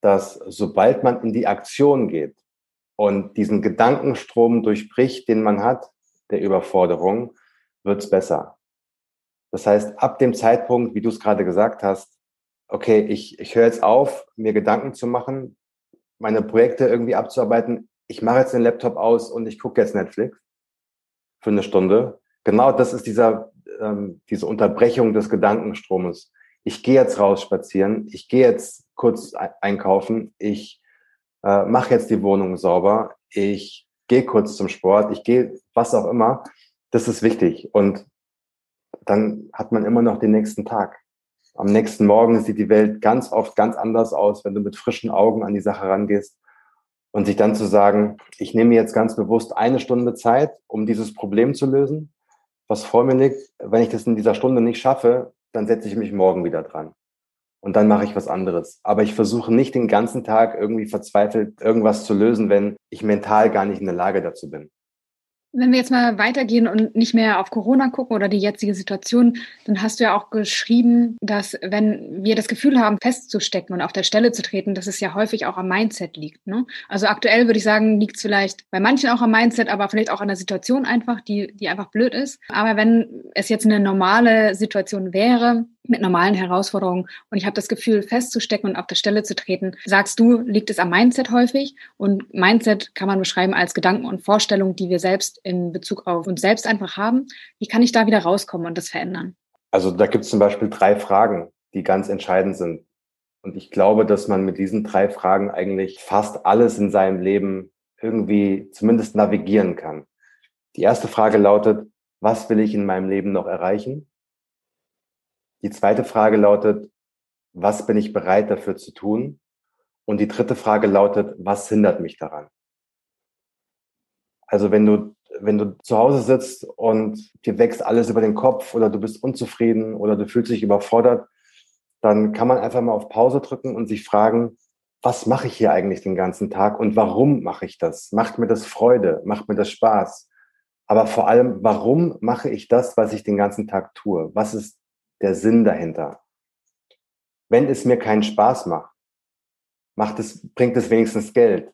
dass 0.00 0.34
sobald 0.46 1.02
man 1.02 1.22
in 1.22 1.32
die 1.32 1.46
Aktion 1.46 2.08
geht 2.08 2.36
und 2.96 3.36
diesen 3.36 3.62
Gedankenstrom 3.62 4.62
durchbricht, 4.62 5.28
den 5.28 5.42
man 5.42 5.62
hat, 5.62 5.90
der 6.30 6.40
Überforderung, 6.40 7.34
wird's 7.82 8.10
besser. 8.10 8.56
Das 9.50 9.66
heißt, 9.66 9.98
ab 9.98 10.18
dem 10.18 10.34
Zeitpunkt, 10.34 10.94
wie 10.94 11.00
du 11.00 11.08
es 11.08 11.20
gerade 11.20 11.44
gesagt 11.44 11.82
hast, 11.82 12.18
okay, 12.68 13.00
ich, 13.00 13.38
ich 13.38 13.54
höre 13.54 13.64
jetzt 13.64 13.82
auf, 13.82 14.26
mir 14.36 14.52
Gedanken 14.52 14.92
zu 14.94 15.06
machen, 15.06 15.56
meine 16.18 16.42
Projekte 16.42 16.86
irgendwie 16.86 17.14
abzuarbeiten, 17.14 17.88
ich 18.08 18.22
mache 18.22 18.38
jetzt 18.38 18.54
den 18.54 18.62
Laptop 18.62 18.96
aus 18.96 19.30
und 19.30 19.46
ich 19.46 19.58
gucke 19.58 19.80
jetzt 19.80 19.94
Netflix 19.94 20.38
für 21.40 21.50
eine 21.50 21.62
Stunde. 21.62 22.20
Genau 22.44 22.72
das 22.72 22.92
ist 22.92 23.06
dieser, 23.06 23.52
ähm, 23.80 24.20
diese 24.30 24.46
Unterbrechung 24.46 25.12
des 25.12 25.28
Gedankenstromes. 25.28 26.32
Ich 26.64 26.82
gehe 26.82 26.94
jetzt 26.94 27.18
raus 27.18 27.42
spazieren, 27.42 28.08
ich 28.10 28.28
gehe 28.28 28.46
jetzt 28.46 28.84
kurz 28.94 29.34
einkaufen, 29.34 30.34
ich 30.38 30.80
äh, 31.44 31.64
mache 31.64 31.90
jetzt 31.90 32.10
die 32.10 32.22
Wohnung 32.22 32.56
sauber, 32.56 33.14
ich 33.30 33.86
gehe 34.08 34.24
kurz 34.24 34.56
zum 34.56 34.68
Sport, 34.68 35.12
ich 35.12 35.22
gehe 35.24 35.58
was 35.74 35.94
auch 35.94 36.08
immer. 36.08 36.44
Das 36.90 37.08
ist 37.08 37.22
wichtig. 37.22 37.68
Und 37.72 38.06
dann 39.04 39.50
hat 39.52 39.72
man 39.72 39.84
immer 39.84 40.02
noch 40.02 40.18
den 40.18 40.32
nächsten 40.32 40.64
Tag. 40.64 40.98
Am 41.54 41.66
nächsten 41.66 42.06
Morgen 42.06 42.42
sieht 42.42 42.58
die 42.58 42.68
Welt 42.68 43.00
ganz 43.00 43.32
oft 43.32 43.56
ganz 43.56 43.76
anders 43.76 44.12
aus, 44.12 44.44
wenn 44.44 44.54
du 44.54 44.60
mit 44.60 44.76
frischen 44.76 45.10
Augen 45.10 45.42
an 45.42 45.54
die 45.54 45.60
Sache 45.60 45.88
rangehst. 45.88 46.38
Und 47.12 47.24
sich 47.26 47.36
dann 47.36 47.54
zu 47.54 47.64
sagen, 47.64 48.18
ich 48.38 48.54
nehme 48.54 48.74
jetzt 48.74 48.92
ganz 48.92 49.16
bewusst 49.16 49.56
eine 49.56 49.80
Stunde 49.80 50.14
Zeit, 50.14 50.50
um 50.66 50.84
dieses 50.86 51.14
Problem 51.14 51.54
zu 51.54 51.66
lösen, 51.66 52.12
was 52.68 52.84
vor 52.84 53.04
mir 53.04 53.14
liegt. 53.14 53.38
Wenn 53.58 53.82
ich 53.82 53.88
das 53.88 54.06
in 54.06 54.16
dieser 54.16 54.34
Stunde 54.34 54.60
nicht 54.60 54.80
schaffe, 54.80 55.32
dann 55.52 55.66
setze 55.66 55.88
ich 55.88 55.96
mich 55.96 56.12
morgen 56.12 56.44
wieder 56.44 56.62
dran. 56.62 56.92
und 57.60 57.74
dann 57.74 57.88
mache 57.88 58.04
ich 58.04 58.14
was 58.14 58.28
anderes. 58.28 58.78
Aber 58.84 59.02
ich 59.02 59.14
versuche 59.14 59.52
nicht 59.52 59.74
den 59.74 59.88
ganzen 59.88 60.22
Tag 60.22 60.56
irgendwie 60.58 60.86
verzweifelt 60.86 61.60
irgendwas 61.60 62.04
zu 62.04 62.14
lösen, 62.14 62.48
wenn 62.48 62.76
ich 62.90 63.02
mental 63.02 63.50
gar 63.50 63.64
nicht 63.64 63.80
in 63.80 63.86
der 63.86 63.94
Lage 63.94 64.22
dazu 64.22 64.48
bin. 64.50 64.70
Wenn 65.52 65.72
wir 65.72 65.78
jetzt 65.78 65.90
mal 65.90 66.18
weitergehen 66.18 66.68
und 66.68 66.94
nicht 66.94 67.14
mehr 67.14 67.40
auf 67.40 67.50
Corona 67.50 67.88
gucken 67.88 68.14
oder 68.14 68.28
die 68.28 68.38
jetzige 68.38 68.74
Situation, 68.74 69.38
dann 69.64 69.80
hast 69.82 70.00
du 70.00 70.04
ja 70.04 70.16
auch 70.16 70.30
geschrieben, 70.30 71.16
dass 71.20 71.56
wenn 71.62 72.24
wir 72.24 72.34
das 72.34 72.48
Gefühl 72.48 72.78
haben, 72.78 72.98
festzustecken 73.02 73.74
und 73.74 73.80
auf 73.80 73.92
der 73.92 74.02
Stelle 74.02 74.32
zu 74.32 74.42
treten, 74.42 74.74
dass 74.74 74.86
es 74.86 75.00
ja 75.00 75.14
häufig 75.14 75.46
auch 75.46 75.56
am 75.56 75.68
Mindset 75.68 76.16
liegt. 76.16 76.46
Ne? 76.46 76.66
Also 76.88 77.06
aktuell 77.06 77.46
würde 77.46 77.58
ich 77.58 77.64
sagen, 77.64 78.00
liegt 78.00 78.16
es 78.16 78.22
vielleicht 78.22 78.70
bei 78.70 78.80
manchen 78.80 79.10
auch 79.10 79.22
am 79.22 79.30
Mindset, 79.30 79.68
aber 79.68 79.88
vielleicht 79.88 80.10
auch 80.10 80.20
an 80.20 80.28
der 80.28 80.36
Situation 80.36 80.84
einfach, 80.84 81.20
die, 81.22 81.52
die 81.54 81.68
einfach 81.68 81.90
blöd 81.90 82.14
ist. 82.14 82.38
Aber 82.48 82.76
wenn 82.76 83.24
es 83.34 83.48
jetzt 83.48 83.64
eine 83.64 83.80
normale 83.80 84.54
Situation 84.54 85.12
wäre, 85.12 85.66
mit 85.88 86.00
normalen 86.00 86.34
Herausforderungen 86.34 87.06
und 87.30 87.38
ich 87.38 87.44
habe 87.44 87.54
das 87.54 87.68
Gefühl, 87.68 88.02
festzustecken 88.02 88.70
und 88.70 88.76
auf 88.76 88.86
der 88.86 88.94
Stelle 88.94 89.22
zu 89.22 89.34
treten. 89.34 89.76
Sagst 89.84 90.18
du, 90.18 90.40
liegt 90.40 90.70
es 90.70 90.78
am 90.78 90.90
Mindset 90.90 91.30
häufig? 91.30 91.74
Und 91.96 92.32
Mindset 92.34 92.94
kann 92.94 93.08
man 93.08 93.18
beschreiben 93.18 93.54
als 93.54 93.74
Gedanken 93.74 94.06
und 94.06 94.22
Vorstellungen, 94.22 94.76
die 94.76 94.88
wir 94.88 94.98
selbst 94.98 95.35
in 95.44 95.72
Bezug 95.72 96.06
auf 96.06 96.26
uns 96.26 96.40
selbst 96.40 96.66
einfach 96.66 96.96
haben. 96.96 97.26
Wie 97.58 97.66
kann 97.66 97.82
ich 97.82 97.92
da 97.92 98.06
wieder 98.06 98.20
rauskommen 98.20 98.66
und 98.66 98.78
das 98.78 98.88
verändern? 98.88 99.36
Also 99.70 99.90
da 99.90 100.06
gibt 100.06 100.24
es 100.24 100.30
zum 100.30 100.38
Beispiel 100.38 100.68
drei 100.68 100.96
Fragen, 100.96 101.52
die 101.74 101.82
ganz 101.82 102.08
entscheidend 102.08 102.56
sind. 102.56 102.86
Und 103.42 103.56
ich 103.56 103.70
glaube, 103.70 104.06
dass 104.06 104.28
man 104.28 104.44
mit 104.44 104.58
diesen 104.58 104.84
drei 104.84 105.08
Fragen 105.08 105.50
eigentlich 105.50 106.00
fast 106.00 106.46
alles 106.46 106.78
in 106.78 106.90
seinem 106.90 107.20
Leben 107.20 107.72
irgendwie 108.00 108.70
zumindest 108.72 109.14
navigieren 109.14 109.76
kann. 109.76 110.06
Die 110.76 110.82
erste 110.82 111.08
Frage 111.08 111.38
lautet, 111.38 111.90
was 112.20 112.50
will 112.50 112.60
ich 112.60 112.74
in 112.74 112.86
meinem 112.86 113.08
Leben 113.08 113.32
noch 113.32 113.46
erreichen? 113.46 114.08
Die 115.62 115.70
zweite 115.70 116.04
Frage 116.04 116.36
lautet, 116.36 116.90
was 117.52 117.86
bin 117.86 117.96
ich 117.96 118.12
bereit 118.12 118.50
dafür 118.50 118.76
zu 118.76 118.92
tun? 118.92 119.40
Und 120.04 120.18
die 120.18 120.28
dritte 120.28 120.54
Frage 120.54 120.86
lautet, 120.86 121.34
was 121.38 121.68
hindert 121.68 122.00
mich 122.00 122.18
daran? 122.18 122.48
Also 124.46 124.70
wenn 124.70 124.86
du, 124.86 125.15
wenn 125.40 125.58
du 125.58 125.76
zu 125.82 125.96
Hause 125.96 126.22
sitzt 126.22 126.64
und 126.64 127.30
dir 127.44 127.58
wächst 127.58 127.84
alles 127.84 128.10
über 128.10 128.20
den 128.20 128.34
Kopf 128.34 128.74
oder 128.74 128.90
du 128.90 128.98
bist 128.98 129.22
unzufrieden 129.22 129.94
oder 129.94 130.16
du 130.16 130.26
fühlst 130.26 130.50
dich 130.50 130.62
überfordert, 130.62 131.28
dann 132.00 132.32
kann 132.32 132.48
man 132.48 132.58
einfach 132.58 132.80
mal 132.80 132.92
auf 132.92 133.08
Pause 133.08 133.40
drücken 133.40 133.74
und 133.74 133.86
sich 133.86 134.04
fragen, 134.04 134.58
was 135.02 135.26
mache 135.26 135.46
ich 135.46 135.56
hier 135.56 135.72
eigentlich 135.72 136.02
den 136.02 136.14
ganzen 136.14 136.50
Tag 136.50 136.80
und 136.80 136.96
warum 136.96 137.42
mache 137.42 137.66
ich 137.66 137.78
das? 137.78 138.12
Macht 138.12 138.38
mir 138.38 138.46
das 138.46 138.64
Freude? 138.64 139.22
Macht 139.24 139.48
mir 139.48 139.54
das 139.54 139.70
Spaß? 139.70 140.28
Aber 140.86 141.06
vor 141.06 141.28
allem, 141.28 141.58
warum 141.62 142.16
mache 142.20 142.48
ich 142.48 142.68
das, 142.68 142.96
was 142.96 143.12
ich 143.12 143.22
den 143.22 143.36
ganzen 143.36 143.66
Tag 143.66 143.94
tue? 143.94 144.30
Was 144.34 144.54
ist 144.54 144.78
der 145.20 145.34
Sinn 145.34 145.64
dahinter. 145.64 146.22
Wenn 147.48 147.68
es 147.68 147.84
mir 147.84 147.98
keinen 147.98 148.22
Spaß 148.22 148.66
macht, 148.66 148.94
macht 149.94 150.18
es, 150.18 150.46
bringt 150.54 150.76
es 150.76 150.90
wenigstens 150.90 151.32
Geld. 151.32 151.72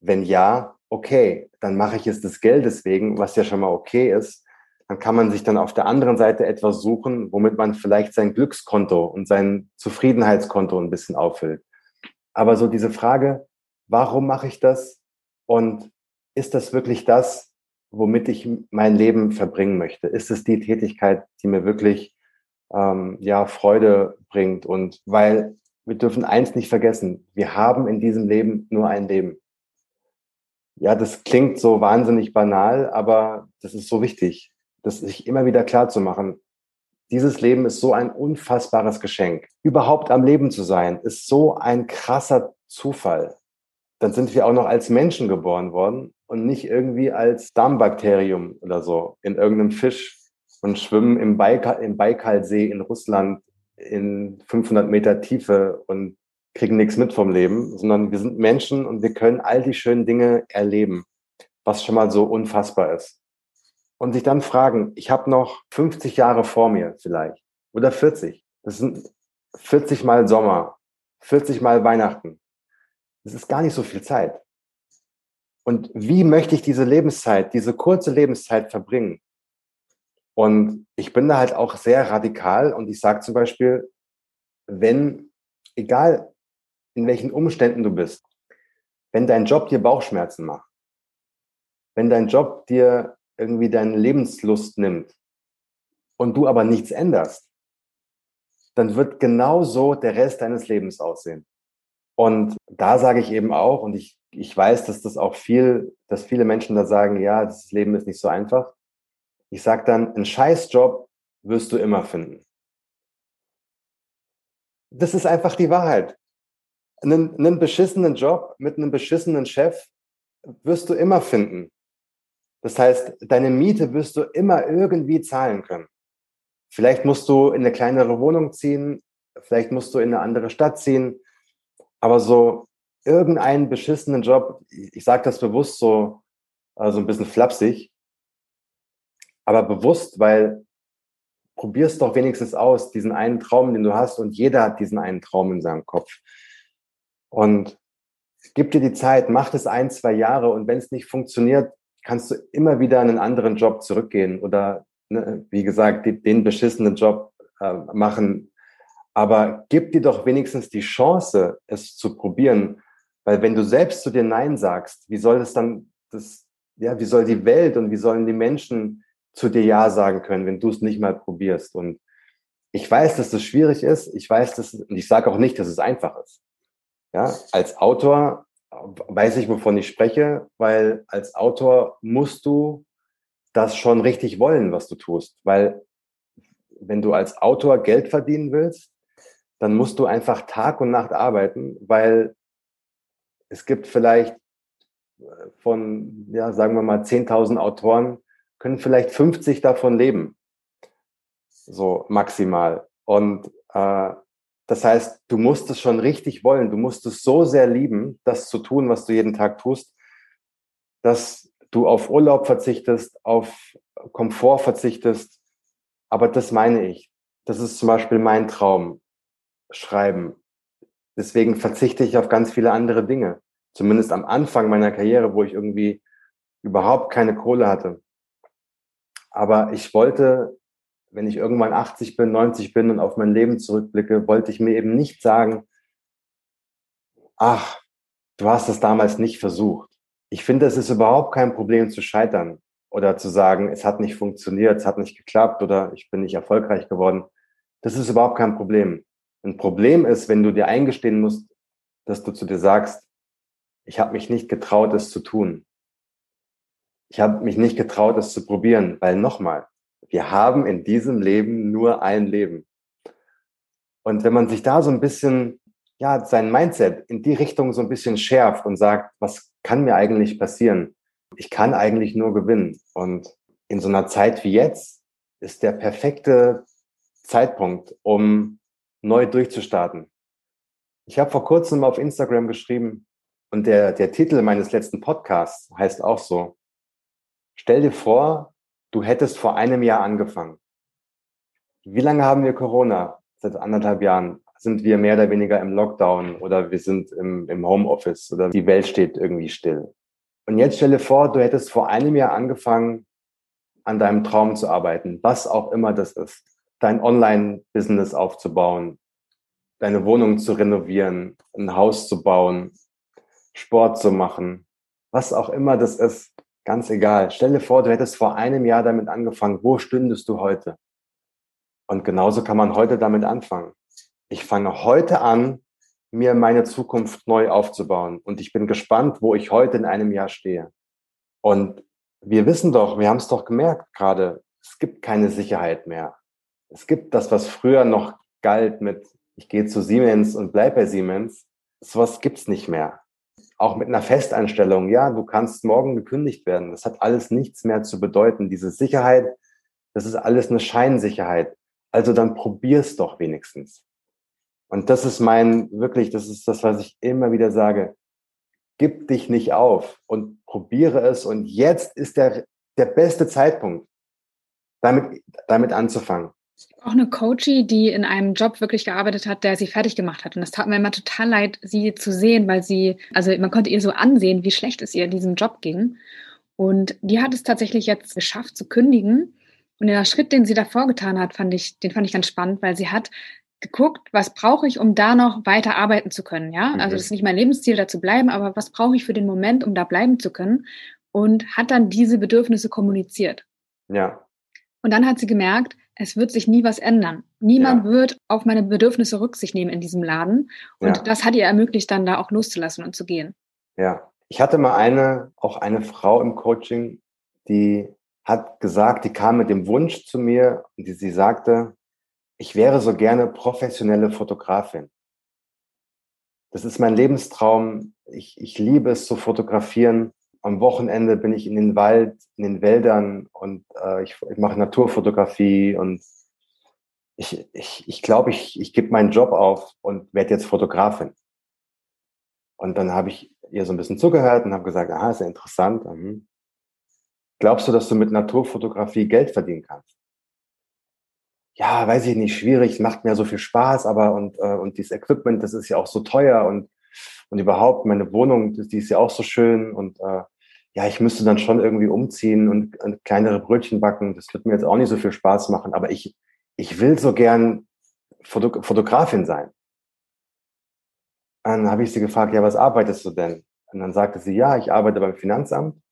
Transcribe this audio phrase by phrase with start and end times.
[0.00, 4.12] Wenn ja, okay, dann mache ich es des Geldes wegen, was ja schon mal okay
[4.12, 4.44] ist.
[4.88, 8.32] Dann kann man sich dann auf der anderen Seite etwas suchen, womit man vielleicht sein
[8.32, 11.62] Glückskonto und sein Zufriedenheitskonto ein bisschen auffüllt.
[12.32, 13.46] Aber so diese Frage,
[13.86, 15.00] warum mache ich das?
[15.46, 15.90] Und
[16.34, 17.52] ist das wirklich das,
[17.90, 20.06] womit ich mein Leben verbringen möchte?
[20.06, 22.14] Ist es die Tätigkeit, die mir wirklich
[22.72, 24.66] ähm, ja, Freude bringt.
[24.66, 29.38] Und weil wir dürfen eins nicht vergessen, wir haben in diesem Leben nur ein Leben.
[30.80, 35.64] Ja, das klingt so wahnsinnig banal, aber das ist so wichtig, das sich immer wieder
[35.64, 36.40] klar zu machen.
[37.10, 39.48] Dieses Leben ist so ein unfassbares Geschenk.
[39.62, 43.36] Überhaupt am Leben zu sein, ist so ein krasser Zufall.
[43.98, 48.82] Dann sind wir auch noch als Menschen geboren worden und nicht irgendwie als Darmbakterium oder
[48.82, 50.18] so in irgendeinem Fisch
[50.62, 53.42] und schwimmen im, Baikal, im Baikalsee in Russland
[53.76, 56.16] in 500 Meter Tiefe und
[56.58, 60.06] kriegen nichts mit vom Leben, sondern wir sind Menschen und wir können all die schönen
[60.06, 61.04] Dinge erleben,
[61.64, 63.20] was schon mal so unfassbar ist.
[63.98, 68.44] Und sich dann fragen, ich habe noch 50 Jahre vor mir vielleicht oder 40.
[68.64, 69.08] Das sind
[69.56, 70.76] 40 mal Sommer,
[71.20, 72.40] 40 mal Weihnachten.
[73.24, 74.40] Das ist gar nicht so viel Zeit.
[75.64, 79.20] Und wie möchte ich diese Lebenszeit, diese kurze Lebenszeit verbringen?
[80.34, 83.90] Und ich bin da halt auch sehr radikal und ich sage zum Beispiel,
[84.66, 85.32] wenn,
[85.76, 86.32] egal
[86.98, 88.26] in welchen Umständen du bist,
[89.12, 90.68] wenn dein Job dir Bauchschmerzen macht,
[91.94, 95.16] wenn dein Job dir irgendwie deine Lebenslust nimmt
[96.16, 97.48] und du aber nichts änderst,
[98.74, 101.46] dann wird genau so der Rest deines Lebens aussehen.
[102.16, 106.24] Und da sage ich eben auch, und ich, ich weiß, dass das auch viel, dass
[106.24, 108.74] viele Menschen da sagen, ja, das Leben ist nicht so einfach.
[109.50, 111.08] Ich sage dann, einen Scheißjob
[111.44, 112.44] wirst du immer finden.
[114.90, 116.18] Das ist einfach die Wahrheit.
[117.02, 119.86] Einen, einen beschissenen Job mit einem beschissenen Chef
[120.62, 121.70] wirst du immer finden.
[122.62, 125.86] Das heißt, deine Miete wirst du immer irgendwie zahlen können.
[126.70, 129.02] Vielleicht musst du in eine kleinere Wohnung ziehen,
[129.42, 131.20] vielleicht musst du in eine andere Stadt ziehen,
[132.00, 132.68] aber so
[133.04, 136.22] irgendeinen beschissenen Job, ich sage das bewusst so,
[136.76, 137.90] also ein bisschen flapsig,
[139.44, 140.66] aber bewusst, weil
[141.56, 145.20] probier's doch wenigstens aus, diesen einen Traum, den du hast und jeder hat diesen einen
[145.20, 146.10] Traum in seinem Kopf.
[147.30, 147.78] Und
[148.54, 151.72] gib dir die Zeit, mach das ein, zwei Jahre und wenn es nicht funktioniert,
[152.04, 156.44] kannst du immer wieder in einen anderen Job zurückgehen oder, ne, wie gesagt, die, den
[156.44, 158.50] beschissenen Job äh, machen.
[159.14, 162.80] Aber gib dir doch wenigstens die Chance, es zu probieren.
[163.24, 167.04] Weil wenn du selbst zu dir Nein sagst, wie soll es dann das, ja, wie
[167.04, 169.04] soll die Welt und wie sollen die Menschen
[169.34, 171.74] zu dir Ja sagen können, wenn du es nicht mal probierst.
[171.74, 172.00] Und
[172.72, 174.14] ich weiß, dass das schwierig ist.
[174.14, 176.40] Ich weiß, dass, und ich sage auch nicht, dass es einfach ist.
[177.12, 182.84] Ja, als Autor weiß ich, wovon ich spreche, weil als Autor musst du
[183.52, 185.36] das schon richtig wollen, was du tust.
[185.42, 185.82] Weil
[186.80, 188.92] wenn du als Autor Geld verdienen willst,
[189.58, 192.36] dann musst du einfach Tag und Nacht arbeiten, weil
[193.48, 194.36] es gibt vielleicht
[195.58, 198.18] von, ja, sagen wir mal, 10.000 Autoren,
[198.58, 200.36] können vielleicht 50 davon leben.
[201.48, 202.86] So maximal.
[203.04, 204.10] Und äh,
[204.68, 206.70] Das heißt, du musst es schon richtig wollen.
[206.70, 209.94] Du musst es so sehr lieben, das zu tun, was du jeden Tag tust,
[211.02, 213.74] dass du auf Urlaub verzichtest, auf
[214.12, 215.40] Komfort verzichtest.
[216.10, 217.10] Aber das meine ich.
[217.46, 219.00] Das ist zum Beispiel mein Traum.
[219.70, 220.34] Schreiben.
[221.16, 223.40] Deswegen verzichte ich auf ganz viele andere Dinge.
[223.74, 226.02] Zumindest am Anfang meiner Karriere, wo ich irgendwie
[226.62, 228.02] überhaupt keine Kohle hatte.
[229.30, 230.57] Aber ich wollte
[231.10, 234.76] wenn ich irgendwann 80 bin, 90 bin und auf mein Leben zurückblicke, wollte ich mir
[234.76, 235.66] eben nicht sagen,
[237.36, 237.80] ach,
[238.36, 239.90] du hast es damals nicht versucht.
[240.30, 242.60] Ich finde, es ist überhaupt kein Problem zu scheitern
[242.90, 246.34] oder zu sagen, es hat nicht funktioniert, es hat nicht geklappt oder ich bin nicht
[246.34, 247.24] erfolgreich geworden.
[247.82, 249.04] Das ist überhaupt kein Problem.
[249.44, 251.48] Ein Problem ist, wenn du dir eingestehen musst,
[252.06, 253.06] dass du zu dir sagst,
[253.84, 255.64] ich habe mich nicht getraut, es zu tun.
[257.10, 259.66] Ich habe mich nicht getraut, es zu probieren, weil nochmal,
[260.08, 262.66] wir haben in diesem Leben nur ein Leben.
[264.02, 265.60] Und wenn man sich da so ein bisschen,
[265.98, 269.94] ja, sein Mindset in die Richtung so ein bisschen schärft und sagt, was kann mir
[269.94, 270.96] eigentlich passieren?
[271.36, 272.80] Ich kann eigentlich nur gewinnen.
[272.94, 273.28] Und
[273.68, 275.02] in so einer Zeit wie jetzt
[275.40, 276.64] ist der perfekte
[277.22, 278.58] Zeitpunkt, um
[279.02, 280.10] neu durchzustarten.
[281.06, 283.06] Ich habe vor kurzem auf Instagram geschrieben
[283.50, 286.56] und der, der Titel meines letzten Podcasts heißt auch so.
[287.54, 288.54] Stell dir vor,
[288.90, 290.58] du hättest vor einem Jahr angefangen.
[291.84, 293.18] Wie lange haben wir Corona?
[293.38, 297.66] Seit anderthalb Jahren sind wir mehr oder weniger im Lockdown oder wir sind im, im
[297.66, 299.94] Homeoffice oder die Welt steht irgendwie still.
[300.46, 303.06] Und jetzt stelle vor, du hättest vor einem Jahr angefangen,
[303.84, 306.44] an deinem Traum zu arbeiten, was auch immer das ist.
[306.80, 308.98] Dein Online-Business aufzubauen,
[309.78, 312.72] deine Wohnung zu renovieren, ein Haus zu bauen,
[313.54, 314.66] Sport zu machen,
[315.10, 316.32] was auch immer das ist.
[316.64, 317.30] Ganz egal.
[317.30, 319.60] Stell dir vor, du hättest vor einem Jahr damit angefangen.
[319.62, 320.76] Wo stündest du heute?
[321.86, 323.72] Und genauso kann man heute damit anfangen.
[324.28, 325.64] Ich fange heute an,
[326.10, 328.18] mir meine Zukunft neu aufzubauen.
[328.18, 330.70] Und ich bin gespannt, wo ich heute in einem Jahr stehe.
[331.40, 331.82] Und
[332.20, 336.16] wir wissen doch, wir haben es doch gemerkt gerade, es gibt keine Sicherheit mehr.
[336.68, 339.06] Es gibt das, was früher noch galt mit,
[339.36, 341.46] ich gehe zu Siemens und bleib bei Siemens.
[341.80, 343.00] Sowas gibt's nicht mehr
[343.58, 346.70] auch mit einer Festanstellung, ja, du kannst morgen gekündigt werden.
[346.70, 348.48] Das hat alles nichts mehr zu bedeuten.
[348.48, 349.26] Diese Sicherheit,
[349.94, 351.56] das ist alles eine Scheinsicherheit.
[351.90, 353.84] Also dann probier's doch wenigstens.
[354.68, 357.96] Und das ist mein, wirklich, das ist das, was ich immer wieder sage.
[358.78, 361.26] Gib dich nicht auf und probiere es.
[361.26, 362.44] Und jetzt ist der,
[362.76, 363.88] der beste Zeitpunkt,
[364.82, 366.30] damit, damit anzufangen
[366.82, 370.36] auch eine Coachie, die in einem Job wirklich gearbeitet hat, der sie fertig gemacht hat.
[370.36, 373.70] Und das tat mir immer total leid, sie zu sehen, weil sie, also man konnte
[373.70, 375.96] ihr so ansehen, wie schlecht es ihr in diesem Job ging.
[376.56, 379.34] Und die hat es tatsächlich jetzt geschafft zu kündigen.
[379.78, 382.62] Und der Schritt, den sie davor getan hat, fand ich, den fand ich ganz spannend,
[382.62, 383.10] weil sie hat
[383.60, 386.74] geguckt, was brauche ich, um da noch weiter arbeiten zu können, ja?
[386.74, 389.26] Also das ist nicht mein Lebensziel, da zu bleiben, aber was brauche ich für den
[389.26, 390.66] Moment, um da bleiben zu können?
[391.10, 393.44] Und hat dann diese Bedürfnisse kommuniziert.
[393.88, 394.24] Ja.
[394.82, 397.24] Und dann hat sie gemerkt, es wird sich nie was ändern.
[397.40, 397.90] Niemand ja.
[397.90, 400.50] wird auf meine Bedürfnisse Rücksicht nehmen in diesem Laden.
[400.78, 401.02] Und ja.
[401.02, 403.34] das hat ihr ermöglicht, dann da auch loszulassen und zu gehen.
[403.76, 404.10] Ja.
[404.28, 407.00] Ich hatte mal eine, auch eine Frau im Coaching,
[407.48, 407.88] die
[408.24, 411.74] hat gesagt, die kam mit dem Wunsch zu mir und die, sie sagte,
[412.36, 414.90] ich wäre so gerne professionelle Fotografin.
[416.50, 417.94] Das ist mein Lebenstraum.
[418.04, 420.12] Ich, ich liebe es zu fotografieren
[420.48, 424.58] am Wochenende bin ich in den Wald, in den Wäldern und äh, ich, ich mache
[424.58, 426.02] Naturfotografie und
[427.16, 431.14] ich, ich, ich glaube, ich, ich gebe meinen Job auf und werde jetzt Fotografin.
[432.56, 435.26] Und dann habe ich ihr so ein bisschen zugehört und habe gesagt, aha, ist ja
[435.26, 435.84] interessant.
[435.84, 436.26] Mhm.
[437.38, 439.96] Glaubst du, dass du mit Naturfotografie Geld verdienen kannst?
[441.54, 444.92] Ja, weiß ich nicht, schwierig, macht mir so viel Spaß, aber und, äh, und dieses
[444.92, 446.70] Equipment, das ist ja auch so teuer und
[447.30, 450.22] und überhaupt meine Wohnung, die ist ja auch so schön und äh,
[450.78, 454.14] ja, ich müsste dann schon irgendwie umziehen und, und kleinere Brötchen backen.
[454.14, 456.14] Das wird mir jetzt auch nicht so viel Spaß machen, aber ich,
[456.54, 457.66] ich will so gern
[458.22, 459.50] Foto Fotografin sein.
[461.42, 463.44] Dann habe ich sie gefragt, ja, was arbeitest du denn?
[463.72, 465.82] Und dann sagte sie, ja, ich arbeite beim Finanzamt.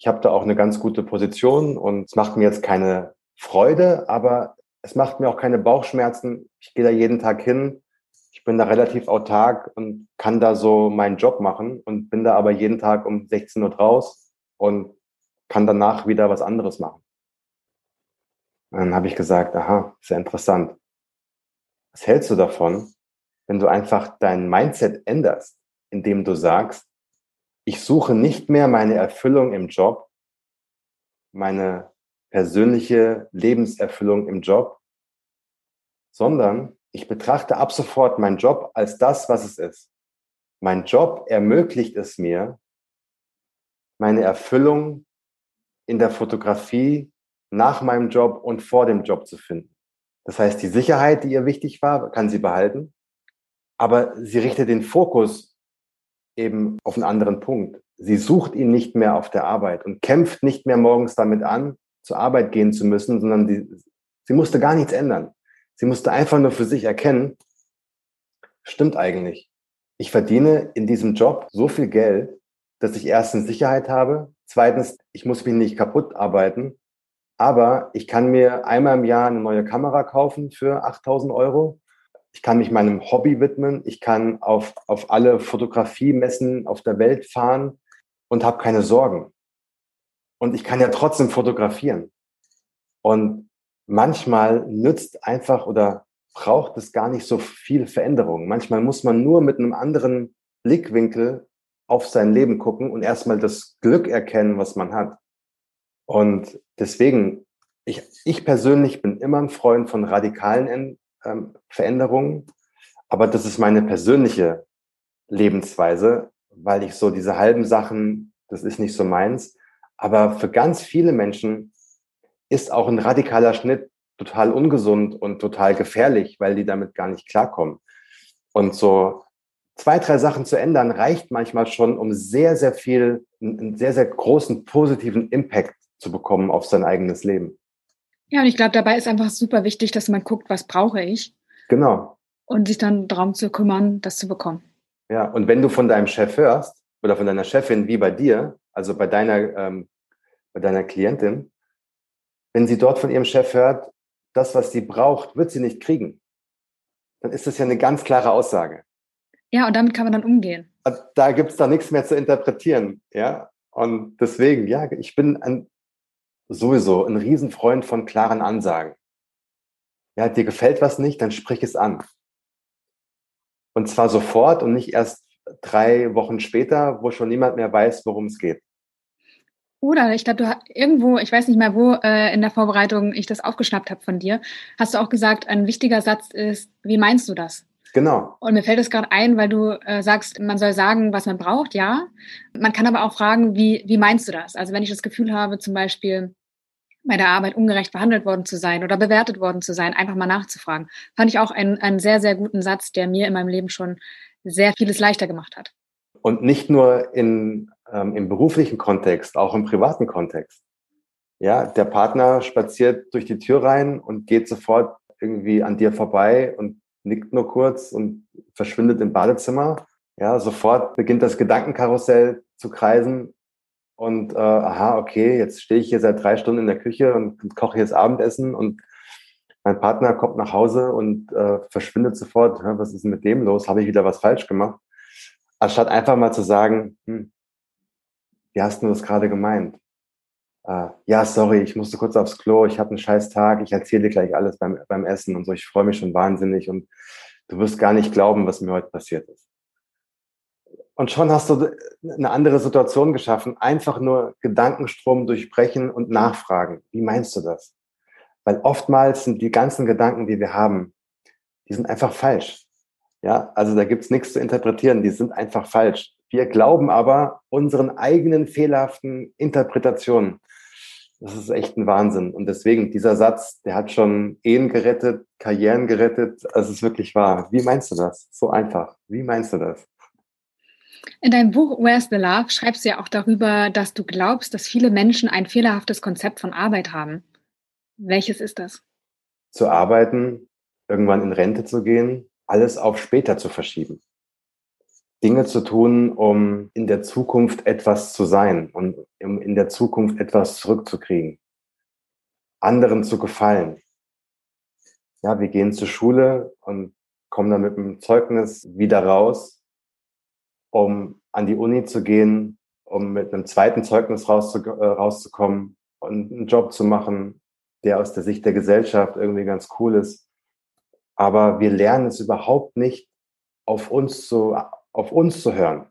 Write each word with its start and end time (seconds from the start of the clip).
Ich 0.00 0.08
habe 0.08 0.18
da 0.18 0.30
auch 0.30 0.42
eine 0.42 0.56
ganz 0.56 0.80
gute 0.80 1.04
Position 1.04 1.78
und 1.78 2.06
es 2.06 2.16
macht 2.16 2.36
mir 2.36 2.42
jetzt 2.42 2.64
keine 2.64 3.14
Freude, 3.38 4.08
aber 4.08 4.56
es 4.82 4.96
macht 4.96 5.20
mir 5.20 5.28
auch 5.28 5.36
keine 5.36 5.58
Bauchschmerzen. 5.58 6.50
Ich 6.58 6.74
gehe 6.74 6.82
da 6.82 6.90
jeden 6.90 7.20
Tag 7.20 7.42
hin 7.42 7.80
bin 8.46 8.58
da 8.58 8.64
relativ 8.64 9.08
autark 9.08 9.72
und 9.74 10.08
kann 10.18 10.40
da 10.40 10.54
so 10.54 10.88
meinen 10.88 11.16
Job 11.16 11.40
machen 11.40 11.80
und 11.80 12.08
bin 12.08 12.22
da 12.22 12.36
aber 12.36 12.52
jeden 12.52 12.78
Tag 12.78 13.04
um 13.04 13.26
16 13.26 13.62
Uhr 13.62 13.74
raus 13.74 14.32
und 14.56 14.96
kann 15.48 15.66
danach 15.66 16.06
wieder 16.06 16.30
was 16.30 16.42
anderes 16.42 16.78
machen. 16.78 17.04
Dann 18.70 18.94
habe 18.94 19.08
ich 19.08 19.16
gesagt, 19.16 19.54
aha, 19.56 19.96
sehr 20.00 20.16
interessant. 20.16 20.76
Was 21.92 22.06
hältst 22.06 22.30
du 22.30 22.36
davon, 22.36 22.94
wenn 23.48 23.58
du 23.58 23.66
einfach 23.66 24.16
dein 24.18 24.48
Mindset 24.48 25.06
änderst, 25.06 25.58
indem 25.90 26.24
du 26.24 26.34
sagst, 26.34 26.88
ich 27.64 27.82
suche 27.82 28.14
nicht 28.14 28.48
mehr 28.48 28.68
meine 28.68 28.94
Erfüllung 28.94 29.54
im 29.54 29.68
Job, 29.68 30.08
meine 31.32 31.92
persönliche 32.30 33.28
Lebenserfüllung 33.32 34.28
im 34.28 34.40
Job, 34.40 34.78
sondern 36.12 36.75
Ich 36.96 37.08
betrachte 37.08 37.58
ab 37.58 37.72
sofort 37.72 38.18
meinen 38.18 38.38
Job 38.38 38.70
als 38.72 38.96
das, 38.96 39.28
was 39.28 39.44
es 39.44 39.58
ist. 39.58 39.90
Mein 40.62 40.86
Job 40.86 41.26
ermöglicht 41.28 41.94
es 41.94 42.16
mir, 42.16 42.58
meine 44.00 44.22
Erfüllung 44.22 45.04
in 45.86 45.98
der 45.98 46.08
Fotografie 46.08 47.12
nach 47.52 47.82
meinem 47.82 48.08
Job 48.08 48.42
und 48.42 48.62
vor 48.62 48.86
dem 48.86 49.02
Job 49.02 49.26
zu 49.26 49.36
finden. 49.36 49.76
Das 50.24 50.38
heißt, 50.38 50.62
die 50.62 50.68
Sicherheit, 50.68 51.22
die 51.22 51.32
ihr 51.32 51.44
wichtig 51.44 51.82
war, 51.82 52.10
kann 52.10 52.30
sie 52.30 52.38
behalten, 52.38 52.94
aber 53.78 54.16
sie 54.16 54.38
richtet 54.38 54.70
den 54.70 54.80
Fokus 54.80 55.54
eben 56.34 56.78
auf 56.82 56.94
einen 56.94 57.04
anderen 57.04 57.40
Punkt. 57.40 57.78
Sie 57.98 58.16
sucht 58.16 58.54
ihn 58.54 58.70
nicht 58.70 58.94
mehr 58.94 59.16
auf 59.16 59.28
der 59.28 59.44
Arbeit 59.44 59.84
und 59.84 60.00
kämpft 60.00 60.42
nicht 60.42 60.64
mehr 60.64 60.78
morgens 60.78 61.14
damit 61.14 61.42
an, 61.42 61.76
zur 62.02 62.16
Arbeit 62.16 62.52
gehen 62.52 62.72
zu 62.72 62.86
müssen, 62.86 63.20
sondern 63.20 63.46
die, 63.46 63.68
sie 64.24 64.32
musste 64.32 64.58
gar 64.58 64.74
nichts 64.74 64.94
ändern. 64.94 65.35
Sie 65.76 65.86
musste 65.86 66.10
einfach 66.10 66.38
nur 66.38 66.50
für 66.50 66.64
sich 66.64 66.84
erkennen, 66.84 67.36
stimmt 68.62 68.96
eigentlich. 68.96 69.50
Ich 69.98 70.10
verdiene 70.10 70.70
in 70.74 70.86
diesem 70.86 71.14
Job 71.14 71.48
so 71.52 71.68
viel 71.68 71.88
Geld, 71.88 72.40
dass 72.80 72.96
ich 72.96 73.06
erstens 73.06 73.46
Sicherheit 73.46 73.88
habe, 73.88 74.32
zweitens, 74.46 74.98
ich 75.12 75.24
muss 75.24 75.44
mich 75.44 75.54
nicht 75.54 75.76
kaputt 75.76 76.14
arbeiten, 76.16 76.78
aber 77.38 77.90
ich 77.92 78.06
kann 78.06 78.30
mir 78.30 78.66
einmal 78.66 78.96
im 78.98 79.04
Jahr 79.04 79.28
eine 79.28 79.40
neue 79.40 79.64
Kamera 79.64 80.02
kaufen 80.02 80.50
für 80.50 80.84
8000 80.84 81.32
Euro. 81.32 81.80
Ich 82.32 82.42
kann 82.42 82.58
mich 82.58 82.70
meinem 82.70 83.02
Hobby 83.10 83.40
widmen. 83.40 83.82
Ich 83.84 84.00
kann 84.00 84.42
auf, 84.42 84.74
auf 84.86 85.10
alle 85.10 85.40
Fotografiemessen 85.40 86.66
auf 86.66 86.82
der 86.82 86.98
Welt 86.98 87.30
fahren 87.30 87.78
und 88.28 88.44
habe 88.44 88.58
keine 88.58 88.82
Sorgen. 88.82 89.32
Und 90.38 90.54
ich 90.54 90.64
kann 90.64 90.80
ja 90.80 90.88
trotzdem 90.88 91.30
fotografieren. 91.30 92.12
Und 93.02 93.45
manchmal 93.86 94.66
nützt 94.68 95.24
einfach 95.24 95.66
oder 95.66 96.06
braucht 96.34 96.76
es 96.76 96.92
gar 96.92 97.08
nicht 97.08 97.26
so 97.26 97.38
viel 97.38 97.86
Veränderung. 97.86 98.46
Manchmal 98.46 98.82
muss 98.82 99.04
man 99.04 99.22
nur 99.22 99.40
mit 99.40 99.58
einem 99.58 99.72
anderen 99.72 100.34
Blickwinkel 100.62 101.46
auf 101.86 102.06
sein 102.06 102.32
Leben 102.32 102.58
gucken 102.58 102.90
und 102.90 103.02
erstmal 103.02 103.38
das 103.38 103.78
Glück 103.80 104.08
erkennen, 104.08 104.58
was 104.58 104.76
man 104.76 104.92
hat. 104.92 105.18
Und 106.04 106.60
deswegen, 106.78 107.46
ich, 107.84 108.02
ich 108.24 108.44
persönlich 108.44 109.02
bin 109.02 109.18
immer 109.18 109.38
ein 109.38 109.50
Freund 109.50 109.88
von 109.88 110.04
radikalen 110.04 110.98
ähm, 111.24 111.54
Veränderungen, 111.68 112.46
aber 113.08 113.26
das 113.28 113.46
ist 113.46 113.58
meine 113.58 113.82
persönliche 113.82 114.66
Lebensweise, 115.28 116.30
weil 116.50 116.82
ich 116.82 116.94
so 116.94 117.10
diese 117.10 117.38
halben 117.38 117.64
Sachen, 117.64 118.32
das 118.48 118.62
ist 118.62 118.78
nicht 118.78 118.94
so 118.94 119.04
meins. 119.04 119.56
Aber 119.96 120.38
für 120.38 120.50
ganz 120.50 120.82
viele 120.82 121.12
Menschen 121.12 121.72
ist 122.48 122.72
auch 122.72 122.88
ein 122.88 122.98
radikaler 122.98 123.54
Schnitt 123.54 123.90
total 124.18 124.52
ungesund 124.52 125.14
und 125.14 125.40
total 125.40 125.74
gefährlich, 125.74 126.36
weil 126.38 126.54
die 126.54 126.64
damit 126.64 126.94
gar 126.94 127.08
nicht 127.08 127.28
klarkommen. 127.28 127.78
Und 128.52 128.74
so 128.74 129.24
zwei, 129.76 129.98
drei 129.98 130.18
Sachen 130.18 130.46
zu 130.46 130.58
ändern, 130.58 130.90
reicht 130.90 131.30
manchmal 131.30 131.66
schon, 131.66 131.98
um 131.98 132.12
sehr, 132.12 132.56
sehr 132.56 132.72
viel, 132.72 133.26
einen 133.40 133.76
sehr, 133.76 133.92
sehr 133.92 134.06
großen 134.06 134.64
positiven 134.64 135.28
Impact 135.28 135.74
zu 135.98 136.10
bekommen 136.10 136.50
auf 136.50 136.66
sein 136.66 136.84
eigenes 136.84 137.24
Leben. 137.24 137.58
Ja, 138.28 138.40
und 138.40 138.46
ich 138.46 138.56
glaube, 138.56 138.72
dabei 138.72 138.96
ist 138.96 139.06
einfach 139.06 139.30
super 139.30 139.62
wichtig, 139.62 139.92
dass 139.92 140.08
man 140.08 140.24
guckt, 140.24 140.50
was 140.50 140.66
brauche 140.66 141.00
ich. 141.00 141.34
Genau. 141.68 142.18
Und 142.46 142.68
sich 142.68 142.78
dann 142.78 143.08
darum 143.08 143.34
zu 143.34 143.50
kümmern, 143.50 144.00
das 144.00 144.16
zu 144.16 144.28
bekommen. 144.28 144.62
Ja, 145.08 145.30
und 145.30 145.46
wenn 145.46 145.62
du 145.62 145.68
von 145.68 145.88
deinem 145.88 146.06
Chef 146.06 146.36
hörst 146.36 146.82
oder 147.02 147.16
von 147.16 147.26
deiner 147.26 147.44
Chefin 147.44 147.86
wie 147.86 147.96
bei 147.96 148.10
dir, 148.10 148.58
also 148.72 148.96
bei 148.96 149.06
deiner, 149.06 149.56
ähm, 149.56 149.88
bei 150.52 150.60
deiner 150.60 150.82
Klientin, 150.82 151.50
wenn 152.56 152.66
sie 152.66 152.78
dort 152.78 152.98
von 152.98 153.10
ihrem 153.10 153.26
Chef 153.26 153.52
hört, 153.52 153.92
das, 154.32 154.54
was 154.54 154.72
sie 154.72 154.80
braucht, 154.80 155.36
wird 155.36 155.50
sie 155.50 155.60
nicht 155.60 155.78
kriegen, 155.78 156.22
dann 157.20 157.30
ist 157.30 157.46
das 157.46 157.58
ja 157.58 157.66
eine 157.66 157.76
ganz 157.76 158.02
klare 158.02 158.30
Aussage. 158.30 158.82
Ja, 159.50 159.66
und 159.66 159.76
damit 159.76 159.92
kann 159.92 160.06
man 160.06 160.14
dann 160.14 160.24
umgehen. 160.24 160.72
Da 161.14 161.32
gibt 161.32 161.50
es 161.50 161.56
da 161.56 161.66
nichts 161.66 161.90
mehr 161.90 162.06
zu 162.06 162.16
interpretieren. 162.16 163.02
Ja, 163.12 163.50
und 163.72 164.16
deswegen, 164.22 164.66
ja, 164.68 164.90
ich 164.90 165.14
bin 165.14 165.36
ein, 165.42 165.70
sowieso 166.48 167.04
ein 167.04 167.18
Riesenfreund 167.18 167.84
von 167.84 168.06
klaren 168.06 168.40
Ansagen. 168.40 168.94
Ja, 170.16 170.30
dir 170.30 170.44
gefällt 170.44 170.80
was 170.80 170.98
nicht, 170.98 171.20
dann 171.20 171.32
sprich 171.32 171.62
es 171.62 171.76
an. 171.76 172.02
Und 173.74 173.86
zwar 173.90 174.08
sofort 174.08 174.62
und 174.62 174.72
nicht 174.72 174.94
erst 174.94 175.26
drei 175.60 176.14
Wochen 176.14 176.40
später, 176.40 177.02
wo 177.02 177.10
schon 177.10 177.28
niemand 177.28 177.56
mehr 177.56 177.70
weiß, 177.70 178.06
worum 178.06 178.28
es 178.28 178.38
geht. 178.38 178.62
Oder 179.80 180.14
ich 180.14 180.24
glaube, 180.24 180.38
du 180.38 180.48
hast 180.48 180.62
irgendwo, 180.68 181.18
ich 181.18 181.30
weiß 181.30 181.48
nicht 181.48 181.58
mehr, 181.58 181.74
wo 181.74 181.92
äh, 182.02 182.32
in 182.32 182.40
der 182.40 182.50
Vorbereitung 182.50 183.12
ich 183.12 183.26
das 183.26 183.40
aufgeschnappt 183.40 183.90
habe 183.90 184.02
von 184.02 184.18
dir, 184.18 184.40
hast 184.78 184.94
du 184.94 184.98
auch 184.98 185.08
gesagt, 185.08 185.48
ein 185.48 185.66
wichtiger 185.66 186.00
Satz 186.00 186.30
ist, 186.32 186.70
wie 186.82 186.98
meinst 186.98 187.28
du 187.28 187.34
das? 187.34 187.66
Genau. 187.92 188.36
Und 188.40 188.54
mir 188.54 188.62
fällt 188.62 188.78
es 188.78 188.90
gerade 188.90 189.10
ein, 189.10 189.36
weil 189.36 189.48
du 189.48 189.70
äh, 189.86 190.02
sagst, 190.02 190.40
man 190.40 190.58
soll 190.58 190.72
sagen, 190.72 191.12
was 191.12 191.26
man 191.26 191.38
braucht, 191.38 191.74
ja. 191.74 192.06
Man 192.52 192.72
kann 192.72 192.86
aber 192.86 193.04
auch 193.04 193.14
fragen, 193.14 193.54
wie, 193.54 193.84
wie 193.86 193.96
meinst 193.96 194.28
du 194.28 194.32
das? 194.32 194.54
Also 194.54 194.72
wenn 194.72 194.82
ich 194.82 194.90
das 194.90 195.02
Gefühl 195.02 195.32
habe, 195.32 195.58
zum 195.58 195.72
Beispiel 195.72 196.34
bei 197.04 197.16
der 197.16 197.28
Arbeit 197.28 197.54
ungerecht 197.54 197.92
behandelt 197.92 198.24
worden 198.24 198.44
zu 198.44 198.56
sein 198.56 198.82
oder 198.82 198.96
bewertet 198.96 199.40
worden 199.40 199.62
zu 199.62 199.72
sein, 199.72 199.94
einfach 199.94 200.14
mal 200.14 200.26
nachzufragen. 200.26 200.88
Fand 201.16 201.30
ich 201.30 201.38
auch 201.38 201.50
einen, 201.50 201.78
einen 201.78 201.98
sehr, 201.98 202.20
sehr 202.20 202.34
guten 202.34 202.62
Satz, 202.62 202.92
der 202.92 203.06
mir 203.06 203.26
in 203.26 203.32
meinem 203.32 203.48
Leben 203.48 203.68
schon 203.68 203.98
sehr 204.44 204.74
vieles 204.76 204.98
leichter 204.98 205.26
gemacht 205.26 205.56
hat. 205.56 205.72
Und 206.20 206.42
nicht 206.42 206.68
nur 206.68 207.14
in, 207.14 207.70
ähm, 207.92 208.16
im 208.16 208.28
beruflichen 208.28 208.78
Kontext, 208.78 209.36
auch 209.36 209.54
im 209.54 209.64
privaten 209.64 210.06
Kontext. 210.06 210.62
Ja, 211.38 211.66
der 211.66 211.84
Partner 211.84 212.40
spaziert 212.40 213.12
durch 213.12 213.26
die 213.26 213.38
Tür 213.38 213.62
rein 213.62 214.00
und 214.00 214.26
geht 214.26 214.48
sofort 214.48 214.96
irgendwie 215.20 215.62
an 215.62 215.76
dir 215.76 215.92
vorbei 215.92 216.54
und 216.56 216.80
nickt 217.04 217.32
nur 217.32 217.48
kurz 217.48 217.92
und 217.92 218.26
verschwindet 218.54 219.00
im 219.00 219.12
Badezimmer. 219.12 219.86
Ja, 220.18 220.40
sofort 220.40 220.96
beginnt 220.96 221.22
das 221.22 221.36
Gedankenkarussell 221.36 222.42
zu 222.56 222.70
kreisen 222.70 223.34
und 223.96 224.34
äh, 224.34 224.38
aha, 224.38 224.98
okay, 224.98 225.38
jetzt 225.38 225.62
stehe 225.62 225.80
ich 225.80 225.88
hier 225.88 226.00
seit 226.00 226.22
drei 226.22 226.36
Stunden 226.36 226.60
in 226.60 226.66
der 226.66 226.78
Küche 226.78 227.14
und, 227.14 227.42
und 227.42 227.56
koche 227.56 227.78
das 227.78 227.92
Abendessen 227.92 228.54
und 228.54 228.80
mein 229.64 229.80
Partner 229.80 230.12
kommt 230.14 230.36
nach 230.36 230.52
Hause 230.52 230.92
und 230.92 231.32
äh, 231.32 231.58
verschwindet 231.70 232.16
sofort. 232.16 232.60
Was 232.62 232.94
ist 232.94 233.02
denn 233.02 233.10
mit 233.10 233.24
dem 233.24 233.42
los? 233.42 233.68
Habe 233.68 233.82
ich 233.82 233.88
wieder 233.88 234.04
was 234.04 234.18
falsch 234.18 234.46
gemacht? 234.46 234.78
Anstatt 235.58 235.88
einfach 235.88 236.14
mal 236.14 236.32
zu 236.32 236.42
sagen, 236.42 236.98
hm, 237.06 237.32
wie 238.56 238.62
hast 238.62 238.82
du 238.82 238.88
das 238.88 239.02
gerade 239.02 239.28
gemeint? 239.28 239.78
Äh, 240.64 240.88
ja, 241.04 241.26
sorry, 241.26 241.60
ich 241.60 241.76
musste 241.76 241.98
kurz 241.98 242.16
aufs 242.16 242.38
Klo, 242.38 242.64
ich 242.64 242.78
habe 242.78 242.88
einen 242.88 242.98
scheiß 242.98 243.28
Tag, 243.28 243.60
ich 243.62 243.70
erzähle 243.70 244.04
dir 244.04 244.08
gleich 244.08 244.34
alles 244.34 244.56
beim, 244.56 244.78
beim 244.88 245.04
Essen 245.04 245.36
und 245.36 245.44
so, 245.44 245.52
ich 245.52 245.66
freue 245.66 245.84
mich 245.84 245.98
schon 245.98 246.14
wahnsinnig 246.14 246.70
und 246.70 246.88
du 247.48 247.58
wirst 247.58 247.78
gar 247.78 247.92
nicht 247.92 248.14
glauben, 248.14 248.46
was 248.46 248.62
mir 248.62 248.72
heute 248.72 248.88
passiert 248.88 249.28
ist. 249.28 249.46
Und 250.94 251.10
schon 251.10 251.30
hast 251.30 251.50
du 251.50 251.70
eine 252.10 252.30
andere 252.30 252.58
Situation 252.58 253.12
geschaffen, 253.12 253.58
einfach 253.58 254.00
nur 254.00 254.34
Gedankenstrom 254.40 255.26
durchbrechen 255.26 255.90
und 255.90 256.08
nachfragen. 256.08 256.82
Wie 256.90 257.02
meinst 257.02 257.36
du 257.36 257.42
das? 257.42 257.74
Weil 258.44 258.60
oftmals 258.62 259.24
sind 259.24 259.42
die 259.42 259.50
ganzen 259.50 259.84
Gedanken, 259.84 260.26
die 260.26 260.40
wir 260.40 260.54
haben, 260.54 260.94
die 261.68 261.74
sind 261.74 261.90
einfach 261.90 262.14
falsch. 262.14 262.64
Ja, 263.20 263.52
also 263.54 263.76
da 263.76 263.84
gibt's 263.84 264.08
nichts 264.08 264.32
zu 264.32 264.40
interpretieren, 264.40 265.02
die 265.02 265.10
sind 265.10 265.32
einfach 265.32 265.66
falsch. 265.66 266.15
Wir 266.30 266.46
glauben 266.46 266.90
aber 266.90 267.40
unseren 267.48 267.90
eigenen 267.90 268.46
fehlerhaften 268.46 269.32
Interpretationen. 269.36 270.40
Das 271.20 271.34
ist 271.34 271.48
echt 271.48 271.76
ein 271.76 271.86
Wahnsinn. 271.86 272.32
Und 272.32 272.46
deswegen, 272.46 272.90
dieser 272.90 273.16
Satz, 273.16 273.62
der 273.62 273.74
hat 273.74 273.90
schon 273.90 274.38
Ehen 274.42 274.68
gerettet, 274.68 275.26
Karrieren 275.38 275.86
gerettet. 275.86 276.42
Es 276.54 276.68
ist 276.68 276.82
wirklich 276.82 277.14
wahr. 277.14 277.48
Wie 277.50 277.62
meinst 277.62 277.90
du 277.90 277.94
das? 277.94 278.28
So 278.30 278.50
einfach. 278.50 278.96
Wie 279.08 279.22
meinst 279.22 279.52
du 279.52 279.58
das? 279.58 279.86
In 281.20 281.30
deinem 281.30 281.52
Buch 281.52 281.78
Where's 281.78 282.08
the 282.10 282.16
Love 282.16 282.50
schreibst 282.50 282.84
du 282.84 282.90
ja 282.90 283.00
auch 283.00 283.08
darüber, 283.08 283.70
dass 283.70 283.94
du 283.94 284.04
glaubst, 284.04 284.52
dass 284.52 284.66
viele 284.66 284.90
Menschen 284.90 285.28
ein 285.28 285.46
fehlerhaftes 285.46 286.02
Konzept 286.02 286.40
von 286.40 286.52
Arbeit 286.52 286.92
haben. 286.92 287.24
Welches 287.96 288.40
ist 288.40 288.58
das? 288.58 288.82
Zu 289.52 289.68
arbeiten, 289.68 290.48
irgendwann 290.88 291.22
in 291.22 291.32
Rente 291.32 291.64
zu 291.64 291.82
gehen, 291.82 292.28
alles 292.46 292.76
auf 292.76 292.98
später 292.98 293.38
zu 293.38 293.48
verschieben. 293.48 294.02
Dinge 295.22 295.46
zu 295.46 295.62
tun, 295.62 296.12
um 296.12 296.70
in 296.74 296.86
der 296.86 297.02
Zukunft 297.02 297.66
etwas 297.66 298.12
zu 298.12 298.24
sein 298.24 298.70
und 298.70 298.96
um 299.22 299.40
in 299.40 299.54
der 299.54 299.68
Zukunft 299.68 300.20
etwas 300.20 300.58
zurückzukriegen. 300.58 301.38
Anderen 302.60 303.04
zu 303.04 303.18
gefallen. 303.18 303.80
Ja, 305.22 305.40
wir 305.40 305.48
gehen 305.48 305.72
zur 305.72 305.88
Schule 305.88 306.54
und 306.60 306.94
kommen 307.30 307.50
dann 307.50 307.62
mit 307.62 307.76
dem 307.76 308.00
Zeugnis 308.00 308.68
wieder 308.76 309.04
raus, 309.04 309.62
um 310.70 311.20
an 311.32 311.46
die 311.46 311.56
Uni 311.56 311.84
zu 311.84 312.02
gehen, 312.02 312.58
um 312.84 313.12
mit 313.12 313.32
einem 313.32 313.46
zweiten 313.46 313.82
Zeugnis 313.82 314.28
rauszu 314.28 314.64
äh, 314.64 314.86
rauszukommen 314.86 315.76
und 315.98 316.32
einen 316.32 316.46
Job 316.46 316.72
zu 316.72 316.84
machen, 316.84 317.40
der 317.84 318.00
aus 318.00 318.12
der 318.12 318.22
Sicht 318.22 318.44
der 318.44 318.52
Gesellschaft 318.52 319.16
irgendwie 319.16 319.44
ganz 319.44 319.68
cool 319.78 319.96
ist. 319.96 320.28
Aber 321.14 321.60
wir 321.60 321.70
lernen 321.70 322.06
es 322.06 322.20
überhaupt 322.20 322.76
nicht, 322.76 323.08
auf 323.66 323.90
uns 323.90 324.28
zu 324.28 324.56
auf 324.96 325.12
uns 325.12 325.42
zu 325.42 325.54
hören, 325.54 325.86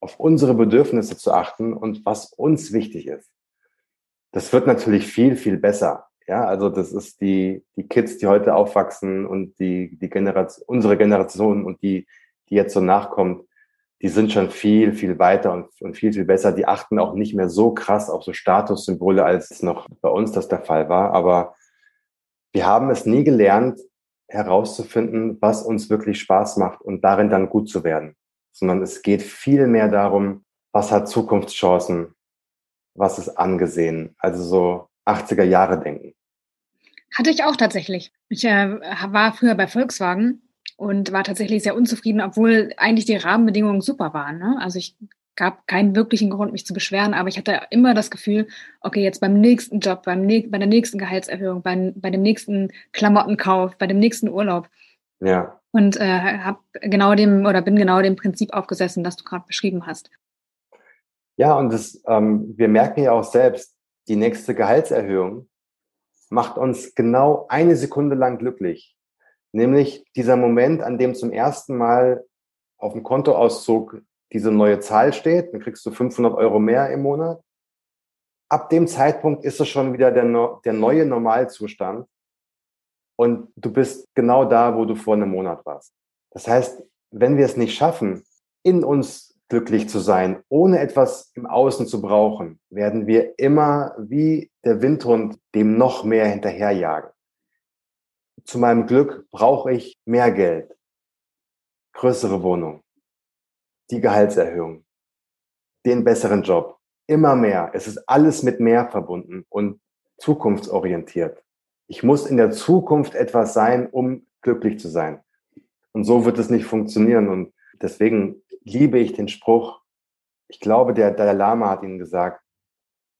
auf 0.00 0.20
unsere 0.20 0.54
Bedürfnisse 0.54 1.16
zu 1.16 1.32
achten 1.32 1.72
und 1.72 2.06
was 2.06 2.32
uns 2.32 2.72
wichtig 2.72 3.08
ist. 3.08 3.30
Das 4.32 4.52
wird 4.52 4.66
natürlich 4.66 5.06
viel, 5.06 5.36
viel 5.36 5.56
besser 5.56 6.06
Ja, 6.28 6.44
also 6.44 6.68
das 6.68 6.92
ist 6.92 7.20
die, 7.20 7.64
die 7.76 7.88
Kids, 7.88 8.18
die 8.18 8.26
heute 8.26 8.54
aufwachsen 8.54 9.26
und 9.26 9.58
die, 9.58 9.96
die 9.98 10.08
Generation, 10.08 10.64
unsere 10.66 10.96
Generation 10.96 11.64
und 11.64 11.82
die, 11.82 12.06
die 12.48 12.54
jetzt 12.54 12.74
so 12.74 12.80
nachkommt, 12.80 13.46
die 14.02 14.08
sind 14.08 14.30
schon 14.30 14.50
viel, 14.50 14.92
viel 14.92 15.18
weiter 15.18 15.52
und, 15.52 15.68
und 15.80 15.96
viel, 15.96 16.12
viel 16.12 16.24
besser. 16.24 16.52
Die 16.52 16.66
achten 16.66 16.98
auch 16.98 17.14
nicht 17.14 17.34
mehr 17.34 17.48
so 17.48 17.72
krass 17.72 18.10
auf 18.10 18.22
so 18.22 18.32
Statussymbole, 18.32 19.24
als 19.24 19.50
es 19.50 19.62
noch 19.62 19.88
bei 20.02 20.08
uns 20.08 20.32
das 20.32 20.48
der 20.48 20.60
Fall 20.60 20.88
war. 20.88 21.12
Aber 21.12 21.56
wir 22.52 22.66
haben 22.66 22.90
es 22.90 23.06
nie 23.06 23.24
gelernt, 23.24 23.80
herauszufinden, 24.28 25.38
was 25.40 25.62
uns 25.62 25.88
wirklich 25.88 26.20
Spaß 26.20 26.58
macht 26.58 26.82
und 26.82 27.02
darin 27.02 27.30
dann 27.30 27.48
gut 27.48 27.68
zu 27.68 27.82
werden. 27.82 28.16
Sondern 28.58 28.82
es 28.82 29.02
geht 29.02 29.22
viel 29.22 29.66
mehr 29.66 29.88
darum, 29.88 30.42
was 30.72 30.90
hat 30.90 31.10
Zukunftschancen, 31.10 32.14
was 32.94 33.18
ist 33.18 33.28
angesehen. 33.36 34.14
Also 34.18 34.42
so 34.42 34.88
80er 35.06 35.42
Jahre 35.44 35.78
denken. 35.78 36.14
Hatte 37.14 37.30
ich 37.30 37.44
auch 37.44 37.56
tatsächlich. 37.56 38.12
Ich 38.30 38.44
äh, 38.44 38.80
war 39.08 39.34
früher 39.34 39.54
bei 39.54 39.66
Volkswagen 39.66 40.40
und 40.76 41.12
war 41.12 41.22
tatsächlich 41.22 41.62
sehr 41.62 41.76
unzufrieden, 41.76 42.22
obwohl 42.22 42.72
eigentlich 42.78 43.04
die 43.04 43.16
Rahmenbedingungen 43.16 43.82
super 43.82 44.14
waren. 44.14 44.38
Ne? 44.38 44.56
Also 44.60 44.78
ich 44.78 44.96
gab 45.34 45.66
keinen 45.66 45.94
wirklichen 45.94 46.30
Grund, 46.30 46.52
mich 46.52 46.64
zu 46.64 46.72
beschweren, 46.72 47.12
aber 47.12 47.28
ich 47.28 47.36
hatte 47.36 47.60
immer 47.68 47.92
das 47.92 48.10
Gefühl, 48.10 48.48
okay, 48.80 49.02
jetzt 49.02 49.20
beim 49.20 49.38
nächsten 49.38 49.80
Job, 49.80 50.04
beim 50.04 50.26
bei 50.26 50.58
der 50.58 50.66
nächsten 50.66 50.96
Gehaltserhöhung, 50.96 51.60
beim, 51.60 51.92
bei 51.94 52.08
dem 52.08 52.22
nächsten 52.22 52.72
Klamottenkauf, 52.92 53.76
bei 53.76 53.86
dem 53.86 53.98
nächsten 53.98 54.30
Urlaub. 54.30 54.70
Ja. 55.20 55.60
Und 55.72 55.96
äh, 55.98 56.38
hab 56.38 56.60
genau 56.72 57.14
dem 57.14 57.44
oder 57.44 57.62
bin 57.62 57.76
genau 57.76 58.00
dem 58.00 58.16
Prinzip 58.16 58.52
aufgesessen, 58.52 59.04
das 59.04 59.16
du 59.16 59.24
gerade 59.24 59.44
beschrieben 59.46 59.86
hast. 59.86 60.10
Ja, 61.36 61.54
und 61.54 61.72
das, 61.72 62.02
ähm, 62.06 62.54
wir 62.56 62.68
merken 62.68 63.02
ja 63.02 63.12
auch 63.12 63.24
selbst, 63.24 63.76
die 64.08 64.16
nächste 64.16 64.54
Gehaltserhöhung 64.54 65.48
macht 66.30 66.56
uns 66.56 66.94
genau 66.94 67.46
eine 67.48 67.76
Sekunde 67.76 68.16
lang 68.16 68.38
glücklich. 68.38 68.96
Nämlich 69.52 70.04
dieser 70.16 70.36
Moment, 70.36 70.82
an 70.82 70.98
dem 70.98 71.14
zum 71.14 71.30
ersten 71.30 71.76
Mal 71.76 72.24
auf 72.78 72.92
dem 72.92 73.02
Kontoauszug 73.02 74.02
diese 74.32 74.50
neue 74.50 74.80
Zahl 74.80 75.12
steht, 75.12 75.52
dann 75.52 75.60
kriegst 75.60 75.84
du 75.86 75.90
500 75.90 76.34
Euro 76.34 76.58
mehr 76.58 76.90
im 76.90 77.02
Monat. 77.02 77.40
Ab 78.48 78.70
dem 78.70 78.86
Zeitpunkt 78.86 79.44
ist 79.44 79.60
es 79.60 79.68
schon 79.68 79.92
wieder 79.92 80.10
der, 80.10 80.60
der 80.64 80.72
neue 80.72 81.06
Normalzustand 81.06 82.06
und 83.16 83.52
du 83.56 83.72
bist 83.72 84.06
genau 84.14 84.44
da, 84.44 84.76
wo 84.76 84.84
du 84.84 84.94
vor 84.94 85.14
einem 85.14 85.30
Monat 85.30 85.64
warst. 85.64 85.92
Das 86.30 86.46
heißt, 86.46 86.82
wenn 87.10 87.36
wir 87.36 87.46
es 87.46 87.56
nicht 87.56 87.74
schaffen, 87.74 88.24
in 88.62 88.84
uns 88.84 89.38
glücklich 89.48 89.88
zu 89.88 90.00
sein, 90.00 90.42
ohne 90.48 90.80
etwas 90.80 91.30
im 91.34 91.46
Außen 91.46 91.86
zu 91.86 92.02
brauchen, 92.02 92.60
werden 92.68 93.06
wir 93.06 93.38
immer 93.38 93.94
wie 93.98 94.50
der 94.64 94.82
Windhund 94.82 95.38
dem 95.54 95.78
noch 95.78 96.04
mehr 96.04 96.26
hinterherjagen. 96.26 97.10
Zu 98.44 98.58
meinem 98.58 98.86
Glück 98.86 99.26
brauche 99.30 99.72
ich 99.72 99.98
mehr 100.04 100.30
Geld, 100.30 100.76
größere 101.94 102.42
Wohnung, 102.42 102.82
die 103.90 104.00
Gehaltserhöhung, 104.00 104.84
den 105.84 106.04
besseren 106.04 106.42
Job, 106.42 106.78
immer 107.06 107.36
mehr. 107.36 107.70
Es 107.72 107.86
ist 107.86 107.98
alles 108.08 108.42
mit 108.42 108.60
mehr 108.60 108.88
verbunden 108.90 109.46
und 109.48 109.80
zukunftsorientiert. 110.18 111.45
Ich 111.88 112.02
muss 112.02 112.26
in 112.26 112.36
der 112.36 112.50
Zukunft 112.50 113.14
etwas 113.14 113.54
sein, 113.54 113.88
um 113.88 114.26
glücklich 114.42 114.78
zu 114.78 114.88
sein. 114.88 115.22
Und 115.92 116.04
so 116.04 116.24
wird 116.24 116.38
es 116.38 116.50
nicht 116.50 116.66
funktionieren. 116.66 117.28
Und 117.28 117.54
deswegen 117.80 118.42
liebe 118.62 118.98
ich 118.98 119.12
den 119.12 119.28
Spruch, 119.28 119.82
ich 120.48 120.60
glaube, 120.60 120.94
der 120.94 121.10
Dalai 121.10 121.32
Lama 121.32 121.70
hat 121.70 121.82
ihn 121.82 121.98
gesagt, 121.98 122.42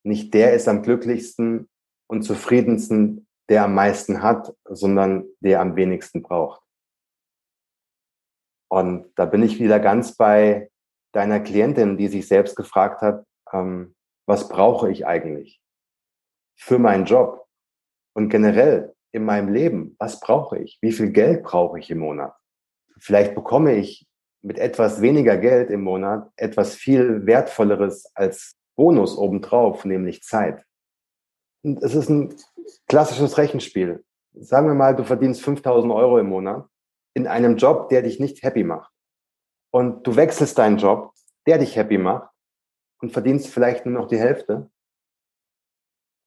nicht 0.04 0.34
der 0.34 0.54
ist 0.54 0.68
am 0.68 0.82
glücklichsten 0.82 1.68
und 2.06 2.22
zufriedensten, 2.22 3.26
der 3.48 3.64
am 3.64 3.74
meisten 3.74 4.22
hat, 4.22 4.54
sondern 4.64 5.24
der 5.40 5.60
am 5.60 5.76
wenigsten 5.76 6.22
braucht. 6.22 6.62
Und 8.68 9.12
da 9.16 9.24
bin 9.24 9.42
ich 9.42 9.58
wieder 9.58 9.80
ganz 9.80 10.16
bei 10.16 10.70
deiner 11.12 11.40
Klientin, 11.40 11.96
die 11.96 12.08
sich 12.08 12.28
selbst 12.28 12.56
gefragt 12.56 13.00
hat, 13.00 13.24
ähm, 13.52 13.94
was 14.26 14.48
brauche 14.48 14.90
ich 14.90 15.06
eigentlich 15.06 15.60
für 16.56 16.78
meinen 16.78 17.04
Job 17.04 17.45
und 18.16 18.30
generell 18.30 18.94
in 19.12 19.24
meinem 19.24 19.52
Leben? 19.52 19.94
Was 19.98 20.20
brauche 20.20 20.58
ich? 20.58 20.78
Wie 20.80 20.92
viel 20.92 21.10
Geld 21.10 21.42
brauche 21.42 21.78
ich 21.78 21.90
im 21.90 21.98
Monat? 21.98 22.34
Vielleicht 22.98 23.34
bekomme 23.34 23.74
ich 23.74 24.06
mit 24.42 24.58
etwas 24.58 25.02
weniger 25.02 25.36
Geld 25.36 25.70
im 25.70 25.82
Monat 25.82 26.30
etwas 26.36 26.74
viel 26.74 27.26
wertvolleres 27.26 28.10
als 28.14 28.56
Bonus 28.74 29.18
obendrauf, 29.18 29.84
nämlich 29.84 30.22
Zeit. 30.22 30.64
Und 31.62 31.82
es 31.82 31.94
ist 31.94 32.08
ein 32.08 32.34
klassisches 32.88 33.36
Rechenspiel. 33.36 34.02
Sagen 34.32 34.66
wir 34.66 34.74
mal, 34.74 34.96
du 34.96 35.04
verdienst 35.04 35.42
5000 35.42 35.92
Euro 35.92 36.18
im 36.18 36.28
Monat 36.28 36.66
in 37.14 37.26
einem 37.26 37.56
Job, 37.56 37.90
der 37.90 38.00
dich 38.00 38.18
nicht 38.18 38.42
happy 38.42 38.64
macht. 38.64 38.92
Und 39.70 40.06
du 40.06 40.16
wechselst 40.16 40.56
deinen 40.56 40.78
Job, 40.78 41.12
der 41.46 41.58
dich 41.58 41.76
happy 41.76 41.98
macht 41.98 42.30
und 43.02 43.12
verdienst 43.12 43.48
vielleicht 43.48 43.84
nur 43.84 44.00
noch 44.00 44.08
die 44.08 44.18
Hälfte. 44.18 44.70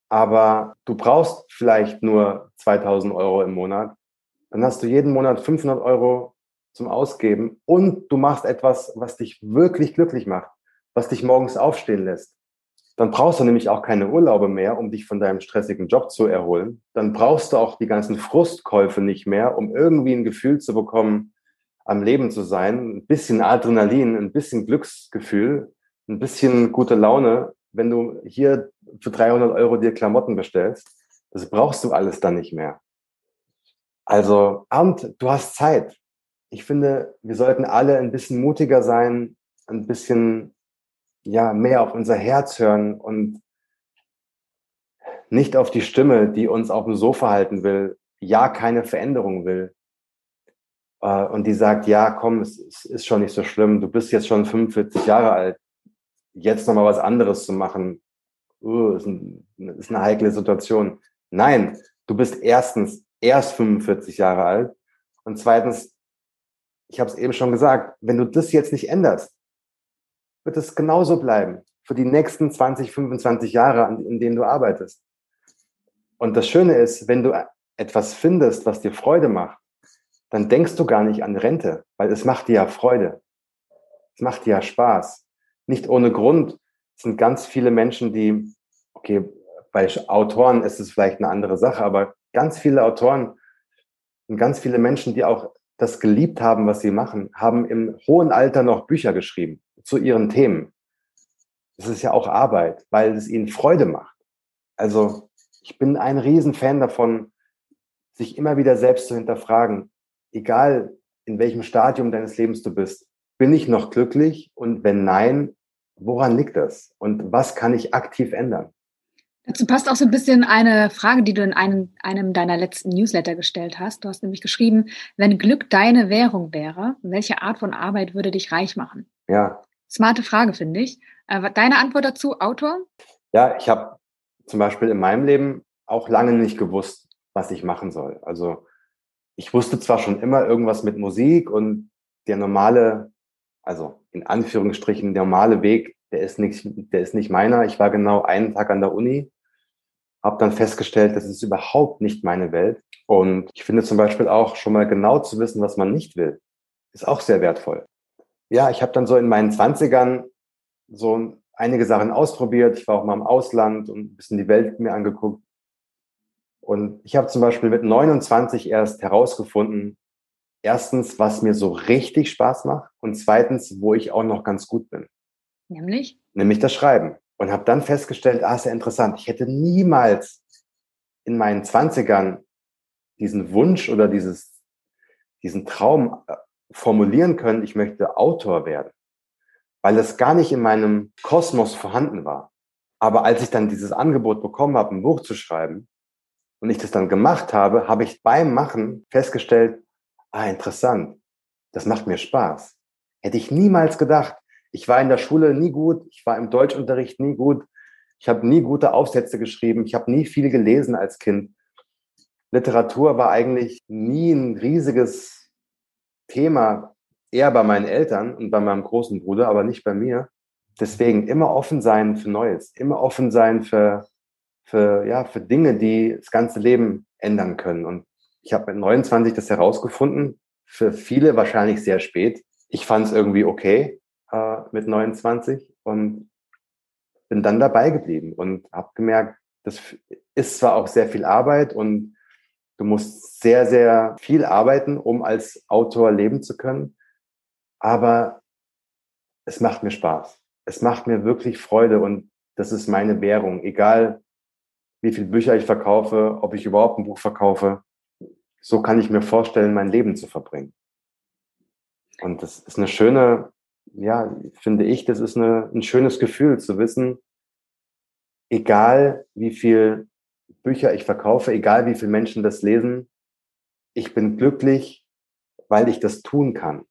Aber 0.10 0.76
du 0.86 0.96
brauchst 0.96 1.46
vielleicht 1.52 2.04
nur 2.04 2.52
2000 2.58 3.14
Euro 3.14 3.44
im 3.44 3.54
Monat. 3.54 3.96
Dann 4.50 4.64
hast 4.64 4.82
du 4.82 4.88
jeden 4.88 5.14
Monat 5.14 5.40
500 5.40 5.80
Euro 5.82 6.36
zum 6.74 6.88
Ausgeben 6.88 7.62
und 7.66 8.08
du 8.10 8.18
machst 8.18 8.46
etwas, 8.46 8.92
was 8.96 9.18
dich 9.18 9.40
wirklich 9.42 9.94
glücklich 9.94 10.26
macht, 10.28 10.50
was 10.94 11.10
dich 11.10 11.24
morgens 11.24 11.58
aufstehen 11.58 12.06
lässt. 12.06 12.36
Dann 12.96 13.12
brauchst 13.12 13.40
du 13.40 13.46
nämlich 13.46 13.70
auch 13.70 13.82
keine 13.82 14.10
Urlaube 14.10 14.50
mehr, 14.50 14.78
um 14.78 14.92
dich 14.92 15.06
von 15.06 15.22
deinem 15.22 15.40
stressigen 15.40 15.88
Job 15.88 16.12
zu 16.12 16.26
erholen. 16.26 16.82
Dann 16.94 17.14
brauchst 17.14 17.54
du 17.54 17.58
auch 17.58 17.78
die 17.78 17.88
ganzen 17.88 18.18
Frustkäufe 18.18 19.00
nicht 19.00 19.26
mehr, 19.26 19.58
um 19.58 19.74
irgendwie 19.74 20.14
ein 20.14 20.26
Gefühl 20.26 20.60
zu 20.60 20.74
bekommen, 20.74 21.34
am 21.86 22.04
Leben 22.04 22.30
zu 22.30 22.44
sein. 22.44 22.98
Ein 22.98 23.06
bisschen 23.06 23.42
Adrenalin, 23.42 24.18
ein 24.18 24.32
bisschen 24.34 24.66
Glücksgefühl, 24.66 25.74
ein 26.10 26.20
bisschen 26.20 26.74
gute 26.74 26.96
Laune, 26.96 27.54
wenn 27.72 27.90
du 27.90 28.22
hier 28.26 28.70
für 29.02 29.12
300 29.12 29.52
Euro 29.52 29.78
dir 29.78 29.94
Klamotten 29.94 30.36
bestellst. 30.36 30.90
Das 31.32 31.50
brauchst 31.50 31.84
du 31.84 31.92
alles 31.92 32.20
dann 32.20 32.36
nicht 32.36 32.54
mehr. 32.54 32.82
Also, 34.06 34.66
und 34.70 35.16
du 35.20 35.30
hast 35.30 35.56
Zeit 35.56 36.00
ich 36.50 36.64
finde, 36.64 37.16
wir 37.22 37.36
sollten 37.36 37.66
alle 37.66 37.98
ein 37.98 38.12
bisschen 38.12 38.42
mutiger 38.42 38.82
sein, 38.82 39.36
ein 39.68 39.86
bisschen 39.86 40.56
ja 41.24 41.54
mehr 41.54 41.82
auf 41.82 41.94
unser 41.94 42.16
Herz 42.16 42.60
hören 42.60 43.00
und 43.00 43.42
nicht 45.30 45.56
auf 45.56 45.70
die 45.70 45.82
Stimme, 45.82 46.30
die 46.30 46.48
uns 46.48 46.72
auf 46.72 46.86
dem 46.86 46.96
Sofa 46.96 47.30
halten 47.30 47.64
will, 47.64 48.00
ja 48.20 48.50
keine 48.50 48.84
Veränderung 48.84 49.46
will. 49.46 49.76
Äh, 51.02 51.26
und 51.26 51.46
die 51.46 51.54
sagt, 51.54 51.86
ja, 51.86 52.10
komm, 52.10 52.42
es 52.42 52.86
ist 52.86 53.06
schon 53.06 53.22
nicht 53.22 53.34
so 53.34 53.44
schlimm, 53.44 53.80
du 53.80 53.88
bist 53.88 54.12
jetzt 54.12 54.28
schon 54.28 54.46
45 54.46 55.06
Jahre 55.06 55.32
alt, 55.32 55.58
jetzt 56.40 56.68
nochmal 56.68 56.86
was 56.86 57.00
anderes 57.00 57.46
zu 57.46 57.54
machen, 57.54 58.02
uh, 58.62 58.96
ist, 58.96 59.06
ein, 59.06 59.48
ist 59.78 59.90
eine 59.90 60.02
heikle 60.02 60.32
Situation. 60.32 61.00
Nein, 61.32 61.78
du 62.08 62.16
bist 62.16 62.42
erstens 62.42 63.04
erst 63.22 63.54
45 63.54 64.18
Jahre 64.18 64.44
alt 64.44 64.76
und 65.24 65.38
zweitens 65.38 65.96
ich 66.90 67.00
habe 67.00 67.10
es 67.10 67.18
eben 67.18 67.34
schon 67.34 67.52
gesagt, 67.52 67.98
wenn 68.02 68.18
du 68.18 68.26
das 68.26 68.52
jetzt 68.52 68.74
nicht 68.74 68.90
änderst, 68.90 69.34
wird 70.44 70.58
es 70.58 70.76
genauso 70.76 71.20
bleiben 71.20 71.62
für 71.84 71.94
die 71.94 72.06
nächsten 72.06 72.52
20, 72.52 72.92
25 72.92 73.54
Jahre, 73.54 73.96
in 74.04 74.20
denen 74.20 74.36
du 74.36 74.44
arbeitest. 74.44 75.02
Und 76.18 76.36
das 76.36 76.48
Schöne 76.48 76.74
ist, 76.76 77.08
wenn 77.08 77.24
du 77.24 77.34
etwas 77.78 78.14
findest, 78.14 78.66
was 78.66 78.82
dir 78.82 78.92
Freude 78.92 79.30
macht, 79.30 79.58
dann 80.30 80.50
denkst 80.50 80.76
du 80.76 80.86
gar 80.86 81.04
nicht 81.04 81.24
an 81.24 81.36
Rente, 81.36 81.86
weil 81.98 82.12
es 82.12 82.26
macht 82.26 82.48
dir 82.48 82.56
ja 82.56 82.68
Freude. 82.68 83.22
Es 84.16 84.22
macht 84.22 84.46
dir 84.46 84.52
ja 84.52 84.62
Spaß. 84.62 85.26
Nicht 85.70 85.88
ohne 85.88 86.12
Grund 86.12 86.58
sind 86.96 87.18
ganz 87.18 87.46
viele 87.46 87.70
Menschen, 87.70 88.12
die, 88.12 88.56
okay, 88.96 89.24
bei 89.72 89.88
Autoren 90.08 90.64
ist 90.64 90.80
es 90.80 90.90
vielleicht 90.90 91.20
eine 91.20 91.30
andere 91.30 91.58
Sache, 91.58 91.86
aber 91.86 92.16
ganz 92.34 92.58
viele 92.58 92.84
Autoren 92.84 93.38
und 94.26 94.38
ganz 94.38 94.58
viele 94.58 94.80
Menschen, 94.80 95.14
die 95.14 95.24
auch 95.24 95.54
das 95.78 96.00
geliebt 96.00 96.42
haben, 96.42 96.66
was 96.66 96.82
sie 96.82 96.90
machen, 96.90 97.30
haben 97.36 97.66
im 97.66 98.00
hohen 98.08 98.32
Alter 98.32 98.64
noch 98.64 98.88
Bücher 98.88 99.14
geschrieben 99.14 99.62
zu 99.84 100.00
ihren 100.00 100.30
Themen. 100.30 100.74
Das 101.78 101.88
ist 101.88 102.02
ja 102.02 102.14
auch 102.14 102.28
Arbeit, 102.28 102.88
weil 102.90 103.16
es 103.16 103.28
ihnen 103.28 103.48
Freude 103.48 103.86
macht. 103.86 104.18
Also 104.76 105.30
ich 105.62 105.78
bin 105.78 105.98
ein 105.98 106.18
Riesenfan 106.18 106.80
davon, 106.80 107.32
sich 108.14 108.40
immer 108.40 108.58
wieder 108.58 108.76
selbst 108.76 109.08
zu 109.08 109.14
hinterfragen, 109.14 109.92
egal 110.32 110.98
in 111.26 111.38
welchem 111.38 111.62
Stadium 111.62 112.12
deines 112.12 112.38
Lebens 112.38 112.64
du 112.64 112.74
bist, 112.74 113.06
bin 113.38 113.54
ich 113.54 113.68
noch 113.68 113.92
glücklich? 113.92 114.50
Und 114.56 114.84
wenn 114.84 115.04
nein, 115.04 115.56
woran 116.00 116.38
liegt 116.38 116.56
das? 116.56 116.94
Und 116.98 117.32
was 117.32 117.56
kann 117.56 117.74
ich 117.74 117.94
aktiv 117.94 118.34
ändern? 118.34 118.74
Dazu 119.46 119.66
passt 119.66 119.90
auch 119.90 119.96
so 119.96 120.06
ein 120.06 120.12
bisschen 120.12 120.44
eine 120.44 120.90
Frage, 120.92 121.24
die 121.24 121.34
du 121.34 121.42
in 121.42 121.54
einem, 121.54 121.94
einem 122.04 122.34
deiner 122.34 122.56
letzten 122.56 122.90
Newsletter 122.90 123.36
gestellt 123.36 123.80
hast. 123.80 124.04
Du 124.06 124.10
hast 124.10 124.22
nämlich 124.22 124.42
geschrieben, 124.42 124.90
wenn 125.18 125.40
Glück 125.40 125.70
deine 125.70 126.10
Währung 126.10 126.54
wäre, 126.54 126.98
welche 127.02 127.42
Art 127.42 127.60
von 127.60 127.74
Arbeit 127.74 128.14
würde 128.14 128.30
dich 128.30 128.52
reich 128.52 128.76
machen? 128.76 129.10
Ja. 129.28 129.62
Smarte 129.90 130.22
Frage, 130.22 130.54
finde 130.54 130.82
ich. 130.82 131.00
Deine 131.28 131.78
Antwort 131.78 132.06
dazu, 132.06 132.40
Autor? 132.40 132.80
Ja, 133.34 133.58
ich 133.58 133.70
habe 133.70 133.98
zum 134.46 134.60
Beispiel 134.60 134.90
in 134.90 135.00
meinem 135.00 135.26
Leben 135.26 135.66
auch 135.88 136.10
lange 136.10 136.34
nicht 136.34 136.58
gewusst, 136.58 137.08
was 137.34 137.50
ich 137.50 137.64
machen 137.64 137.92
soll. 137.92 138.20
Also 138.22 138.68
ich 139.36 139.54
wusste 139.54 139.80
zwar 139.80 139.98
schon 139.98 140.22
immer 140.22 140.46
irgendwas 140.46 140.84
mit 140.84 140.98
Musik 140.98 141.50
und 141.50 141.90
der 142.28 142.38
normale, 142.38 143.12
also 143.64 143.99
in 144.12 144.26
Anführungsstrichen 144.26 145.14
normale 145.14 145.62
Weg, 145.62 145.96
der 146.12 146.22
ist 146.22 146.40
nicht, 146.40 146.64
der 146.66 147.02
ist 147.02 147.14
nicht 147.14 147.30
meiner. 147.30 147.66
Ich 147.66 147.80
war 147.80 147.90
genau 147.90 148.24
einen 148.24 148.54
Tag 148.54 148.70
an 148.70 148.82
der 148.82 148.94
Uni, 148.94 149.32
habe 150.24 150.38
dann 150.40 150.52
festgestellt, 150.52 151.16
das 151.16 151.26
ist 151.26 151.44
überhaupt 151.44 152.02
nicht 152.02 152.24
meine 152.24 152.52
Welt. 152.52 152.82
Und 153.06 153.50
ich 153.54 153.64
finde 153.64 153.84
zum 153.84 153.98
Beispiel 153.98 154.28
auch 154.28 154.56
schon 154.56 154.74
mal 154.74 154.88
genau 154.88 155.20
zu 155.20 155.40
wissen, 155.40 155.62
was 155.62 155.78
man 155.78 155.92
nicht 155.92 156.16
will, 156.16 156.40
ist 156.94 157.08
auch 157.08 157.22
sehr 157.22 157.42
wertvoll. 157.42 157.86
Ja, 158.50 158.70
ich 158.70 158.82
habe 158.82 158.92
dann 158.92 159.08
so 159.08 159.16
in 159.18 159.28
meinen 159.28 159.52
Zwanzigern 159.52 160.26
so 160.88 161.38
einige 161.54 161.86
Sachen 161.86 162.12
ausprobiert. 162.12 162.78
Ich 162.78 162.88
war 162.88 163.00
auch 163.00 163.06
mal 163.06 163.14
im 163.14 163.22
Ausland 163.22 163.90
und 163.90 164.00
ein 164.00 164.16
bisschen 164.16 164.38
die 164.38 164.48
Welt 164.48 164.80
mir 164.80 164.94
angeguckt. 164.94 165.44
Und 166.62 167.02
ich 167.04 167.16
habe 167.16 167.28
zum 167.28 167.42
Beispiel 167.42 167.70
mit 167.70 167.84
29 167.84 168.70
erst 168.70 169.02
herausgefunden, 169.02 169.98
erstens, 170.62 171.20
was 171.20 171.42
mir 171.42 171.54
so 171.54 171.72
richtig 171.72 172.32
Spaß 172.32 172.66
macht 172.66 172.92
und 173.00 173.16
zweitens, 173.16 173.80
wo 173.80 173.94
ich 173.94 174.12
auch 174.12 174.24
noch 174.24 174.44
ganz 174.44 174.68
gut 174.68 174.90
bin. 174.90 175.08
Nämlich? 175.70 176.20
Nämlich 176.34 176.60
das 176.60 176.74
Schreiben. 176.74 177.16
Und 177.38 177.52
habe 177.52 177.64
dann 177.64 177.82
festgestellt, 177.82 178.44
ah, 178.44 178.56
ist 178.56 178.66
ja 178.66 178.72
interessant. 178.72 179.20
Ich 179.20 179.28
hätte 179.28 179.46
niemals 179.46 180.44
in 181.24 181.38
meinen 181.38 181.64
Zwanzigern 181.64 182.44
diesen 183.20 183.54
Wunsch 183.54 183.90
oder 183.90 184.08
dieses, 184.08 184.62
diesen 185.44 185.66
Traum 185.66 186.24
äh, 186.28 186.36
formulieren 186.72 187.38
können, 187.38 187.64
ich 187.64 187.76
möchte 187.76 188.18
Autor 188.18 188.66
werden, 188.66 188.92
weil 189.82 189.98
es 189.98 190.18
gar 190.18 190.34
nicht 190.34 190.52
in 190.52 190.62
meinem 190.62 191.14
Kosmos 191.24 191.76
vorhanden 191.76 192.26
war. 192.26 192.52
Aber 193.00 193.24
als 193.24 193.42
ich 193.42 193.50
dann 193.50 193.70
dieses 193.70 193.92
Angebot 193.92 194.42
bekommen 194.42 194.78
habe, 194.78 194.96
ein 194.96 195.02
Buch 195.02 195.22
zu 195.22 195.34
schreiben, 195.34 195.88
und 196.62 196.70
ich 196.70 196.78
das 196.78 196.92
dann 196.92 197.10
gemacht 197.10 197.54
habe, 197.54 197.88
habe 197.88 198.04
ich 198.04 198.22
beim 198.22 198.54
Machen 198.54 199.06
festgestellt, 199.10 199.82
ah, 200.32 200.50
interessant, 200.50 201.20
das 201.72 201.86
macht 201.86 202.08
mir 202.08 202.18
Spaß. 202.18 202.76
Hätte 203.22 203.38
ich 203.38 203.52
niemals 203.52 203.98
gedacht. 203.98 204.36
Ich 204.72 204.88
war 204.88 205.02
in 205.02 205.10
der 205.10 205.18
Schule 205.18 205.54
nie 205.54 205.72
gut, 205.72 206.06
ich 206.12 206.26
war 206.26 206.38
im 206.38 206.50
Deutschunterricht 206.50 207.20
nie 207.20 207.36
gut, 207.36 207.66
ich 208.20 208.30
habe 208.30 208.48
nie 208.48 208.62
gute 208.62 208.94
Aufsätze 208.94 209.40
geschrieben, 209.40 209.86
ich 209.86 209.96
habe 209.96 210.12
nie 210.12 210.26
viel 210.26 210.50
gelesen 210.50 210.96
als 210.96 211.18
Kind. 211.18 211.56
Literatur 212.52 213.18
war 213.18 213.32
eigentlich 213.32 213.82
nie 213.88 214.32
ein 214.32 214.58
riesiges 214.58 215.50
Thema, 216.28 216.96
eher 217.32 217.52
bei 217.52 217.64
meinen 217.64 217.86
Eltern 217.86 218.36
und 218.36 218.52
bei 218.52 218.60
meinem 218.60 218.84
großen 218.84 219.24
Bruder, 219.24 219.48
aber 219.48 219.64
nicht 219.64 219.84
bei 219.84 219.94
mir. 219.94 220.30
Deswegen 220.80 221.28
immer 221.28 221.52
offen 221.52 221.82
sein 221.82 222.16
für 222.16 222.30
Neues, 222.30 222.72
immer 222.76 223.02
offen 223.02 223.32
sein 223.32 223.64
für 223.64 224.08
für, 224.70 225.06
ja, 225.06 225.26
für 225.26 225.42
Dinge, 225.42 225.78
die 225.78 226.16
das 226.16 226.30
ganze 226.30 226.60
Leben 226.60 227.08
ändern 227.18 227.58
können. 227.58 227.86
Und 227.86 228.06
ich 228.50 228.54
habe 228.54 228.74
mit 228.74 228.78
29 228.78 229.36
das 229.36 229.52
herausgefunden, 229.52 230.40
für 230.66 230.92
viele 230.92 231.36
wahrscheinlich 231.36 231.84
sehr 231.84 232.00
spät. 232.00 232.44
Ich 232.68 232.88
fand 232.88 233.06
es 233.06 233.12
irgendwie 233.12 233.44
okay 233.46 234.02
äh, 234.32 234.62
mit 234.72 234.88
29 234.88 235.72
und 235.84 236.32
bin 237.30 237.44
dann 237.44 237.60
dabei 237.60 237.92
geblieben 237.92 238.34
und 238.34 238.66
habe 238.72 238.90
gemerkt, 238.96 239.38
das 239.64 239.80
ist 240.34 240.58
zwar 240.58 240.74
auch 240.78 240.88
sehr 240.88 241.08
viel 241.08 241.26
Arbeit 241.26 241.74
und 241.74 242.18
du 242.80 242.86
musst 242.86 243.40
sehr, 243.40 243.68
sehr 243.68 244.16
viel 244.20 244.44
arbeiten, 244.44 244.98
um 244.98 245.22
als 245.22 245.64
Autor 245.68 246.12
leben 246.12 246.42
zu 246.42 246.58
können, 246.58 246.98
aber 247.78 248.42
es 249.46 249.60
macht 249.60 249.84
mir 249.84 249.92
Spaß. 249.92 250.42
Es 250.66 250.82
macht 250.82 251.06
mir 251.06 251.24
wirklich 251.24 251.60
Freude 251.60 252.00
und 252.00 252.32
das 252.56 252.72
ist 252.72 252.88
meine 252.88 253.22
Währung, 253.22 253.62
egal 253.62 254.24
wie 255.04 255.12
viele 255.12 255.28
Bücher 255.28 255.56
ich 255.56 255.66
verkaufe, 255.66 256.40
ob 256.42 256.56
ich 256.56 256.66
überhaupt 256.66 256.98
ein 256.98 257.06
Buch 257.06 257.20
verkaufe. 257.20 257.84
So 258.62 258.82
kann 258.82 259.00
ich 259.00 259.10
mir 259.10 259.22
vorstellen, 259.22 259.74
mein 259.74 259.90
Leben 259.90 260.16
zu 260.16 260.28
verbringen. 260.28 260.74
Und 262.22 262.42
das 262.44 262.60
ist 262.60 262.78
eine 262.78 262.88
schöne, 262.88 263.52
ja, 263.94 264.36
finde 264.60 264.86
ich, 264.86 265.06
das 265.06 265.20
ist 265.20 265.38
eine, 265.38 265.70
ein 265.74 265.82
schönes 265.82 266.20
Gefühl 266.20 266.60
zu 266.60 266.78
wissen, 266.78 267.18
egal 268.50 269.26
wie 269.36 269.52
viel 269.52 270.10
Bücher 270.64 270.94
ich 270.94 271.06
verkaufe, 271.06 271.54
egal 271.54 271.86
wie 271.86 271.96
viele 271.96 272.12
Menschen 272.12 272.44
das 272.44 272.62
lesen, 272.62 273.10
ich 273.94 274.14
bin 274.14 274.38
glücklich, 274.38 275.06
weil 275.70 275.88
ich 275.88 276.00
das 276.00 276.22
tun 276.22 276.54
kann. 276.54 276.86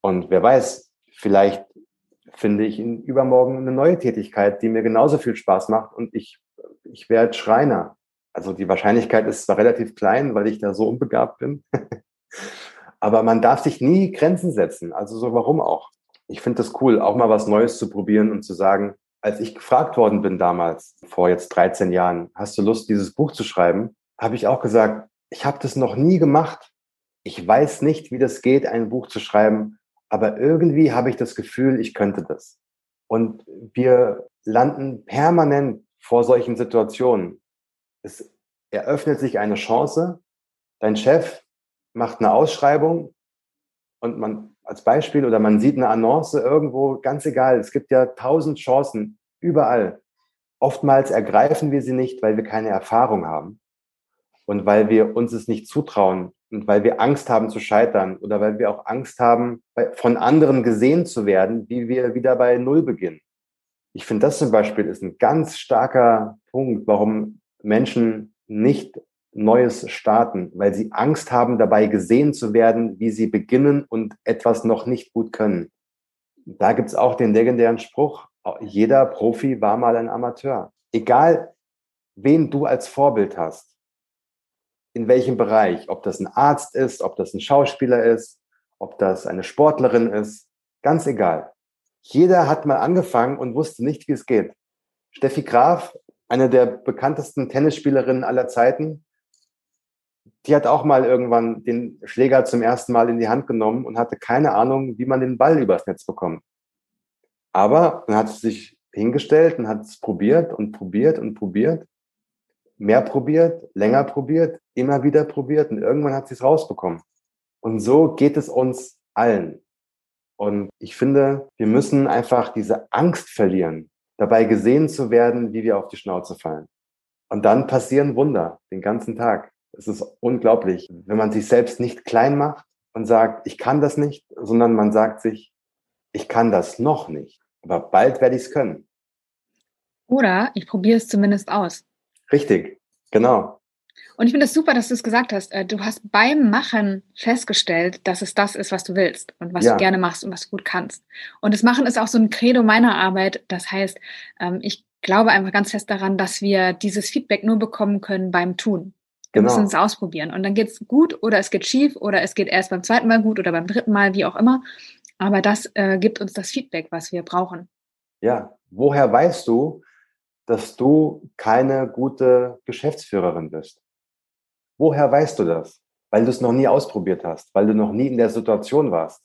Und 0.00 0.30
wer 0.30 0.42
weiß, 0.42 0.90
vielleicht 1.12 1.64
finde 2.34 2.64
ich 2.64 2.78
in 2.78 3.02
übermorgen 3.02 3.58
eine 3.58 3.72
neue 3.72 3.98
Tätigkeit, 3.98 4.62
die 4.62 4.68
mir 4.68 4.82
genauso 4.82 5.18
viel 5.18 5.36
Spaß 5.36 5.68
macht 5.68 5.94
und 5.94 6.14
ich 6.14 6.40
ich 6.92 7.08
werde 7.08 7.34
Schreiner. 7.34 7.96
Also 8.36 8.52
die 8.52 8.68
Wahrscheinlichkeit 8.68 9.26
ist 9.26 9.46
zwar 9.46 9.56
relativ 9.56 9.94
klein, 9.94 10.34
weil 10.34 10.46
ich 10.46 10.58
da 10.58 10.74
so 10.74 10.86
unbegabt 10.86 11.38
bin. 11.38 11.64
Aber 13.00 13.22
man 13.22 13.40
darf 13.40 13.60
sich 13.60 13.80
nie 13.80 14.12
Grenzen 14.12 14.52
setzen. 14.52 14.92
Also 14.92 15.16
so 15.16 15.32
warum 15.32 15.58
auch? 15.58 15.90
Ich 16.28 16.42
finde 16.42 16.58
das 16.58 16.78
cool, 16.82 17.00
auch 17.00 17.16
mal 17.16 17.30
was 17.30 17.46
Neues 17.46 17.78
zu 17.78 17.88
probieren 17.88 18.30
und 18.30 18.42
zu 18.42 18.52
sagen, 18.52 18.94
als 19.22 19.40
ich 19.40 19.54
gefragt 19.54 19.96
worden 19.96 20.20
bin 20.20 20.38
damals, 20.38 20.96
vor 21.06 21.30
jetzt 21.30 21.48
13 21.48 21.92
Jahren, 21.92 22.30
hast 22.34 22.58
du 22.58 22.62
Lust, 22.62 22.90
dieses 22.90 23.14
Buch 23.14 23.32
zu 23.32 23.42
schreiben? 23.42 23.96
Habe 24.20 24.34
ich 24.34 24.46
auch 24.46 24.60
gesagt, 24.60 25.08
ich 25.30 25.46
habe 25.46 25.58
das 25.62 25.74
noch 25.74 25.96
nie 25.96 26.18
gemacht. 26.18 26.72
Ich 27.22 27.46
weiß 27.46 27.80
nicht, 27.80 28.10
wie 28.10 28.18
das 28.18 28.42
geht, 28.42 28.66
ein 28.66 28.90
Buch 28.90 29.06
zu 29.06 29.18
schreiben, 29.18 29.78
aber 30.10 30.38
irgendwie 30.38 30.92
habe 30.92 31.08
ich 31.08 31.16
das 31.16 31.36
Gefühl, 31.36 31.80
ich 31.80 31.94
könnte 31.94 32.22
das. 32.22 32.58
Und 33.08 33.44
wir 33.46 34.28
landen 34.44 35.06
permanent 35.06 35.86
vor 36.00 36.22
solchen 36.22 36.56
Situationen. 36.56 37.40
Es 38.06 38.32
eröffnet 38.70 39.18
sich 39.18 39.40
eine 39.40 39.56
Chance. 39.56 40.20
Dein 40.78 40.94
Chef 40.94 41.42
macht 41.92 42.20
eine 42.20 42.32
Ausschreibung 42.32 43.12
und 44.00 44.16
man 44.16 44.54
als 44.62 44.84
Beispiel 44.84 45.24
oder 45.24 45.40
man 45.40 45.58
sieht 45.58 45.76
eine 45.76 45.88
Annonce 45.88 46.34
irgendwo, 46.34 47.00
ganz 47.00 47.26
egal. 47.26 47.58
Es 47.58 47.72
gibt 47.72 47.90
ja 47.90 48.06
tausend 48.06 48.58
Chancen 48.58 49.18
überall. 49.40 50.00
Oftmals 50.60 51.10
ergreifen 51.10 51.72
wir 51.72 51.82
sie 51.82 51.94
nicht, 51.94 52.22
weil 52.22 52.36
wir 52.36 52.44
keine 52.44 52.68
Erfahrung 52.68 53.26
haben 53.26 53.58
und 54.44 54.66
weil 54.66 54.88
wir 54.88 55.16
uns 55.16 55.32
es 55.32 55.48
nicht 55.48 55.66
zutrauen 55.66 56.32
und 56.52 56.68
weil 56.68 56.84
wir 56.84 57.00
Angst 57.00 57.28
haben 57.28 57.50
zu 57.50 57.58
scheitern 57.58 58.18
oder 58.18 58.40
weil 58.40 58.60
wir 58.60 58.70
auch 58.70 58.86
Angst 58.86 59.18
haben, 59.18 59.64
von 59.94 60.16
anderen 60.16 60.62
gesehen 60.62 61.06
zu 61.06 61.26
werden, 61.26 61.68
wie 61.68 61.88
wir 61.88 62.14
wieder 62.14 62.36
bei 62.36 62.56
Null 62.58 62.82
beginnen. 62.82 63.20
Ich 63.94 64.06
finde, 64.06 64.26
das 64.26 64.38
zum 64.38 64.52
Beispiel 64.52 64.86
ist 64.86 65.02
ein 65.02 65.18
ganz 65.18 65.58
starker 65.58 66.38
Punkt, 66.52 66.86
warum 66.86 67.40
Menschen 67.66 68.34
nicht 68.46 68.98
Neues 69.32 69.90
starten, 69.90 70.50
weil 70.54 70.72
sie 70.72 70.90
Angst 70.92 71.30
haben, 71.30 71.58
dabei 71.58 71.86
gesehen 71.86 72.32
zu 72.32 72.54
werden, 72.54 72.98
wie 72.98 73.10
sie 73.10 73.26
beginnen 73.26 73.84
und 73.86 74.14
etwas 74.24 74.64
noch 74.64 74.86
nicht 74.86 75.12
gut 75.12 75.32
können. 75.32 75.70
Da 76.46 76.72
gibt's 76.72 76.94
auch 76.94 77.16
den 77.16 77.34
legendären 77.34 77.78
Spruch, 77.78 78.28
jeder 78.60 79.04
Profi 79.04 79.60
war 79.60 79.76
mal 79.76 79.96
ein 79.96 80.08
Amateur. 80.08 80.72
Egal, 80.92 81.52
wen 82.14 82.50
du 82.50 82.64
als 82.64 82.86
Vorbild 82.86 83.36
hast, 83.36 83.76
in 84.94 85.08
welchem 85.08 85.36
Bereich, 85.36 85.88
ob 85.88 86.02
das 86.04 86.20
ein 86.20 86.28
Arzt 86.28 86.74
ist, 86.74 87.02
ob 87.02 87.16
das 87.16 87.34
ein 87.34 87.40
Schauspieler 87.40 88.04
ist, 88.04 88.38
ob 88.78 88.98
das 88.98 89.26
eine 89.26 89.42
Sportlerin 89.42 90.12
ist, 90.12 90.48
ganz 90.82 91.06
egal. 91.06 91.52
Jeder 92.00 92.48
hat 92.48 92.64
mal 92.64 92.76
angefangen 92.76 93.36
und 93.36 93.54
wusste 93.54 93.84
nicht, 93.84 94.06
wie 94.08 94.12
es 94.12 94.24
geht. 94.24 94.54
Steffi 95.10 95.42
Graf, 95.42 95.94
eine 96.28 96.50
der 96.50 96.66
bekanntesten 96.66 97.48
Tennisspielerinnen 97.48 98.24
aller 98.24 98.48
Zeiten, 98.48 99.04
die 100.46 100.54
hat 100.54 100.66
auch 100.66 100.84
mal 100.84 101.04
irgendwann 101.04 101.64
den 101.64 102.00
Schläger 102.04 102.44
zum 102.44 102.62
ersten 102.62 102.92
Mal 102.92 103.08
in 103.08 103.18
die 103.18 103.28
Hand 103.28 103.46
genommen 103.46 103.84
und 103.84 103.98
hatte 103.98 104.16
keine 104.16 104.54
Ahnung, 104.54 104.96
wie 104.98 105.06
man 105.06 105.20
den 105.20 105.38
Ball 105.38 105.60
übers 105.60 105.86
Netz 105.86 106.04
bekommt. 106.04 106.42
Aber 107.52 108.04
dann 108.06 108.16
hat 108.16 108.28
sie 108.28 108.48
sich 108.48 108.78
hingestellt 108.92 109.58
und 109.58 109.68
hat 109.68 109.82
es 109.82 109.98
probiert 110.00 110.52
und 110.52 110.72
probiert 110.72 111.18
und 111.18 111.34
probiert, 111.34 111.86
mehr 112.76 113.02
probiert, 113.02 113.62
länger 113.74 114.04
probiert, 114.04 114.60
immer 114.74 115.02
wieder 115.02 115.24
probiert 115.24 115.70
und 115.70 115.82
irgendwann 115.82 116.14
hat 116.14 116.28
sie 116.28 116.34
es 116.34 116.42
rausbekommen. 116.42 117.02
Und 117.60 117.80
so 117.80 118.14
geht 118.14 118.36
es 118.36 118.48
uns 118.48 118.98
allen. 119.14 119.62
Und 120.36 120.68
ich 120.78 120.96
finde, 120.96 121.48
wir 121.56 121.66
müssen 121.66 122.06
einfach 122.06 122.52
diese 122.52 122.90
Angst 122.92 123.30
verlieren, 123.30 123.90
dabei 124.18 124.44
gesehen 124.44 124.88
zu 124.88 125.10
werden, 125.10 125.52
wie 125.52 125.62
wir 125.62 125.78
auf 125.78 125.88
die 125.88 125.96
Schnauze 125.96 126.36
fallen. 126.36 126.66
Und 127.28 127.44
dann 127.44 127.66
passieren 127.66 128.16
Wunder 128.16 128.60
den 128.70 128.80
ganzen 128.80 129.16
Tag. 129.16 129.52
Es 129.72 129.88
ist 129.88 130.02
unglaublich, 130.20 130.88
wenn 130.90 131.16
man 131.16 131.32
sich 131.32 131.48
selbst 131.48 131.80
nicht 131.80 132.04
klein 132.04 132.38
macht 132.38 132.64
und 132.94 133.04
sagt, 133.04 133.46
ich 133.46 133.58
kann 133.58 133.80
das 133.80 133.96
nicht, 133.96 134.24
sondern 134.36 134.74
man 134.74 134.92
sagt 134.92 135.20
sich, 135.20 135.52
ich 136.12 136.28
kann 136.28 136.50
das 136.50 136.78
noch 136.78 137.08
nicht, 137.08 137.42
aber 137.62 137.80
bald 137.80 138.20
werde 138.20 138.36
ich 138.36 138.42
es 138.42 138.50
können. 138.50 138.88
Oder 140.06 140.50
ich 140.54 140.66
probiere 140.66 140.96
es 140.96 141.08
zumindest 141.08 141.50
aus. 141.50 141.84
Richtig, 142.32 142.80
genau. 143.10 143.60
Und 144.16 144.26
ich 144.26 144.32
finde 144.32 144.46
es 144.46 144.54
super, 144.54 144.72
dass 144.72 144.88
du 144.88 144.94
es 144.94 145.02
gesagt 145.02 145.32
hast. 145.32 145.52
Äh, 145.52 145.64
du 145.64 145.80
hast 145.80 146.00
beim 146.10 146.50
Machen 146.50 147.02
festgestellt, 147.14 148.00
dass 148.04 148.22
es 148.22 148.34
das 148.34 148.54
ist, 148.54 148.72
was 148.72 148.84
du 148.84 148.94
willst 148.94 149.34
und 149.38 149.52
was 149.52 149.64
ja. 149.64 149.72
du 149.72 149.78
gerne 149.78 149.98
machst 149.98 150.24
und 150.24 150.32
was 150.32 150.42
du 150.42 150.50
gut 150.50 150.64
kannst. 150.64 151.04
Und 151.40 151.52
das 151.52 151.62
Machen 151.62 151.86
ist 151.86 151.98
auch 151.98 152.06
so 152.08 152.18
ein 152.18 152.30
Credo 152.30 152.62
meiner 152.62 152.94
Arbeit. 152.96 153.44
Das 153.48 153.70
heißt, 153.70 153.98
ähm, 154.40 154.58
ich 154.62 154.84
glaube 155.02 155.30
einfach 155.30 155.52
ganz 155.52 155.70
fest 155.70 155.90
daran, 155.90 156.16
dass 156.16 156.40
wir 156.40 156.72
dieses 156.72 157.10
Feedback 157.10 157.44
nur 157.44 157.58
bekommen 157.58 158.00
können 158.00 158.30
beim 158.30 158.56
Tun. 158.56 158.94
Wir 159.32 159.42
genau. 159.42 159.52
müssen 159.52 159.66
es 159.66 159.74
ausprobieren. 159.74 160.32
Und 160.32 160.42
dann 160.42 160.54
geht 160.54 160.68
es 160.68 160.86
gut 160.88 161.22
oder 161.22 161.38
es 161.38 161.50
geht 161.50 161.66
schief 161.66 161.94
oder 161.96 162.22
es 162.22 162.34
geht 162.34 162.48
erst 162.48 162.70
beim 162.70 162.82
zweiten 162.82 163.06
Mal 163.06 163.22
gut 163.22 163.38
oder 163.38 163.52
beim 163.52 163.66
dritten 163.66 163.92
Mal, 163.92 164.14
wie 164.14 164.24
auch 164.24 164.36
immer. 164.36 164.62
Aber 165.18 165.42
das 165.42 165.70
äh, 165.74 165.98
gibt 165.98 166.20
uns 166.20 166.32
das 166.32 166.50
Feedback, 166.50 166.88
was 166.90 167.12
wir 167.12 167.22
brauchen. 167.22 167.68
Ja, 168.22 168.56
woher 168.70 169.12
weißt 169.12 169.46
du, 169.46 169.82
dass 170.46 170.76
du 170.76 171.28
keine 171.36 171.86
gute 171.88 172.60
Geschäftsführerin 172.64 173.50
bist? 173.50 173.82
Woher 174.78 175.10
weißt 175.10 175.38
du 175.38 175.44
das? 175.44 175.80
Weil 176.10 176.24
du 176.24 176.30
es 176.30 176.40
noch 176.40 176.52
nie 176.52 176.68
ausprobiert 176.68 177.24
hast, 177.24 177.54
weil 177.54 177.66
du 177.66 177.74
noch 177.74 177.92
nie 177.92 178.06
in 178.06 178.16
der 178.16 178.30
Situation 178.30 178.90
warst. 178.90 179.22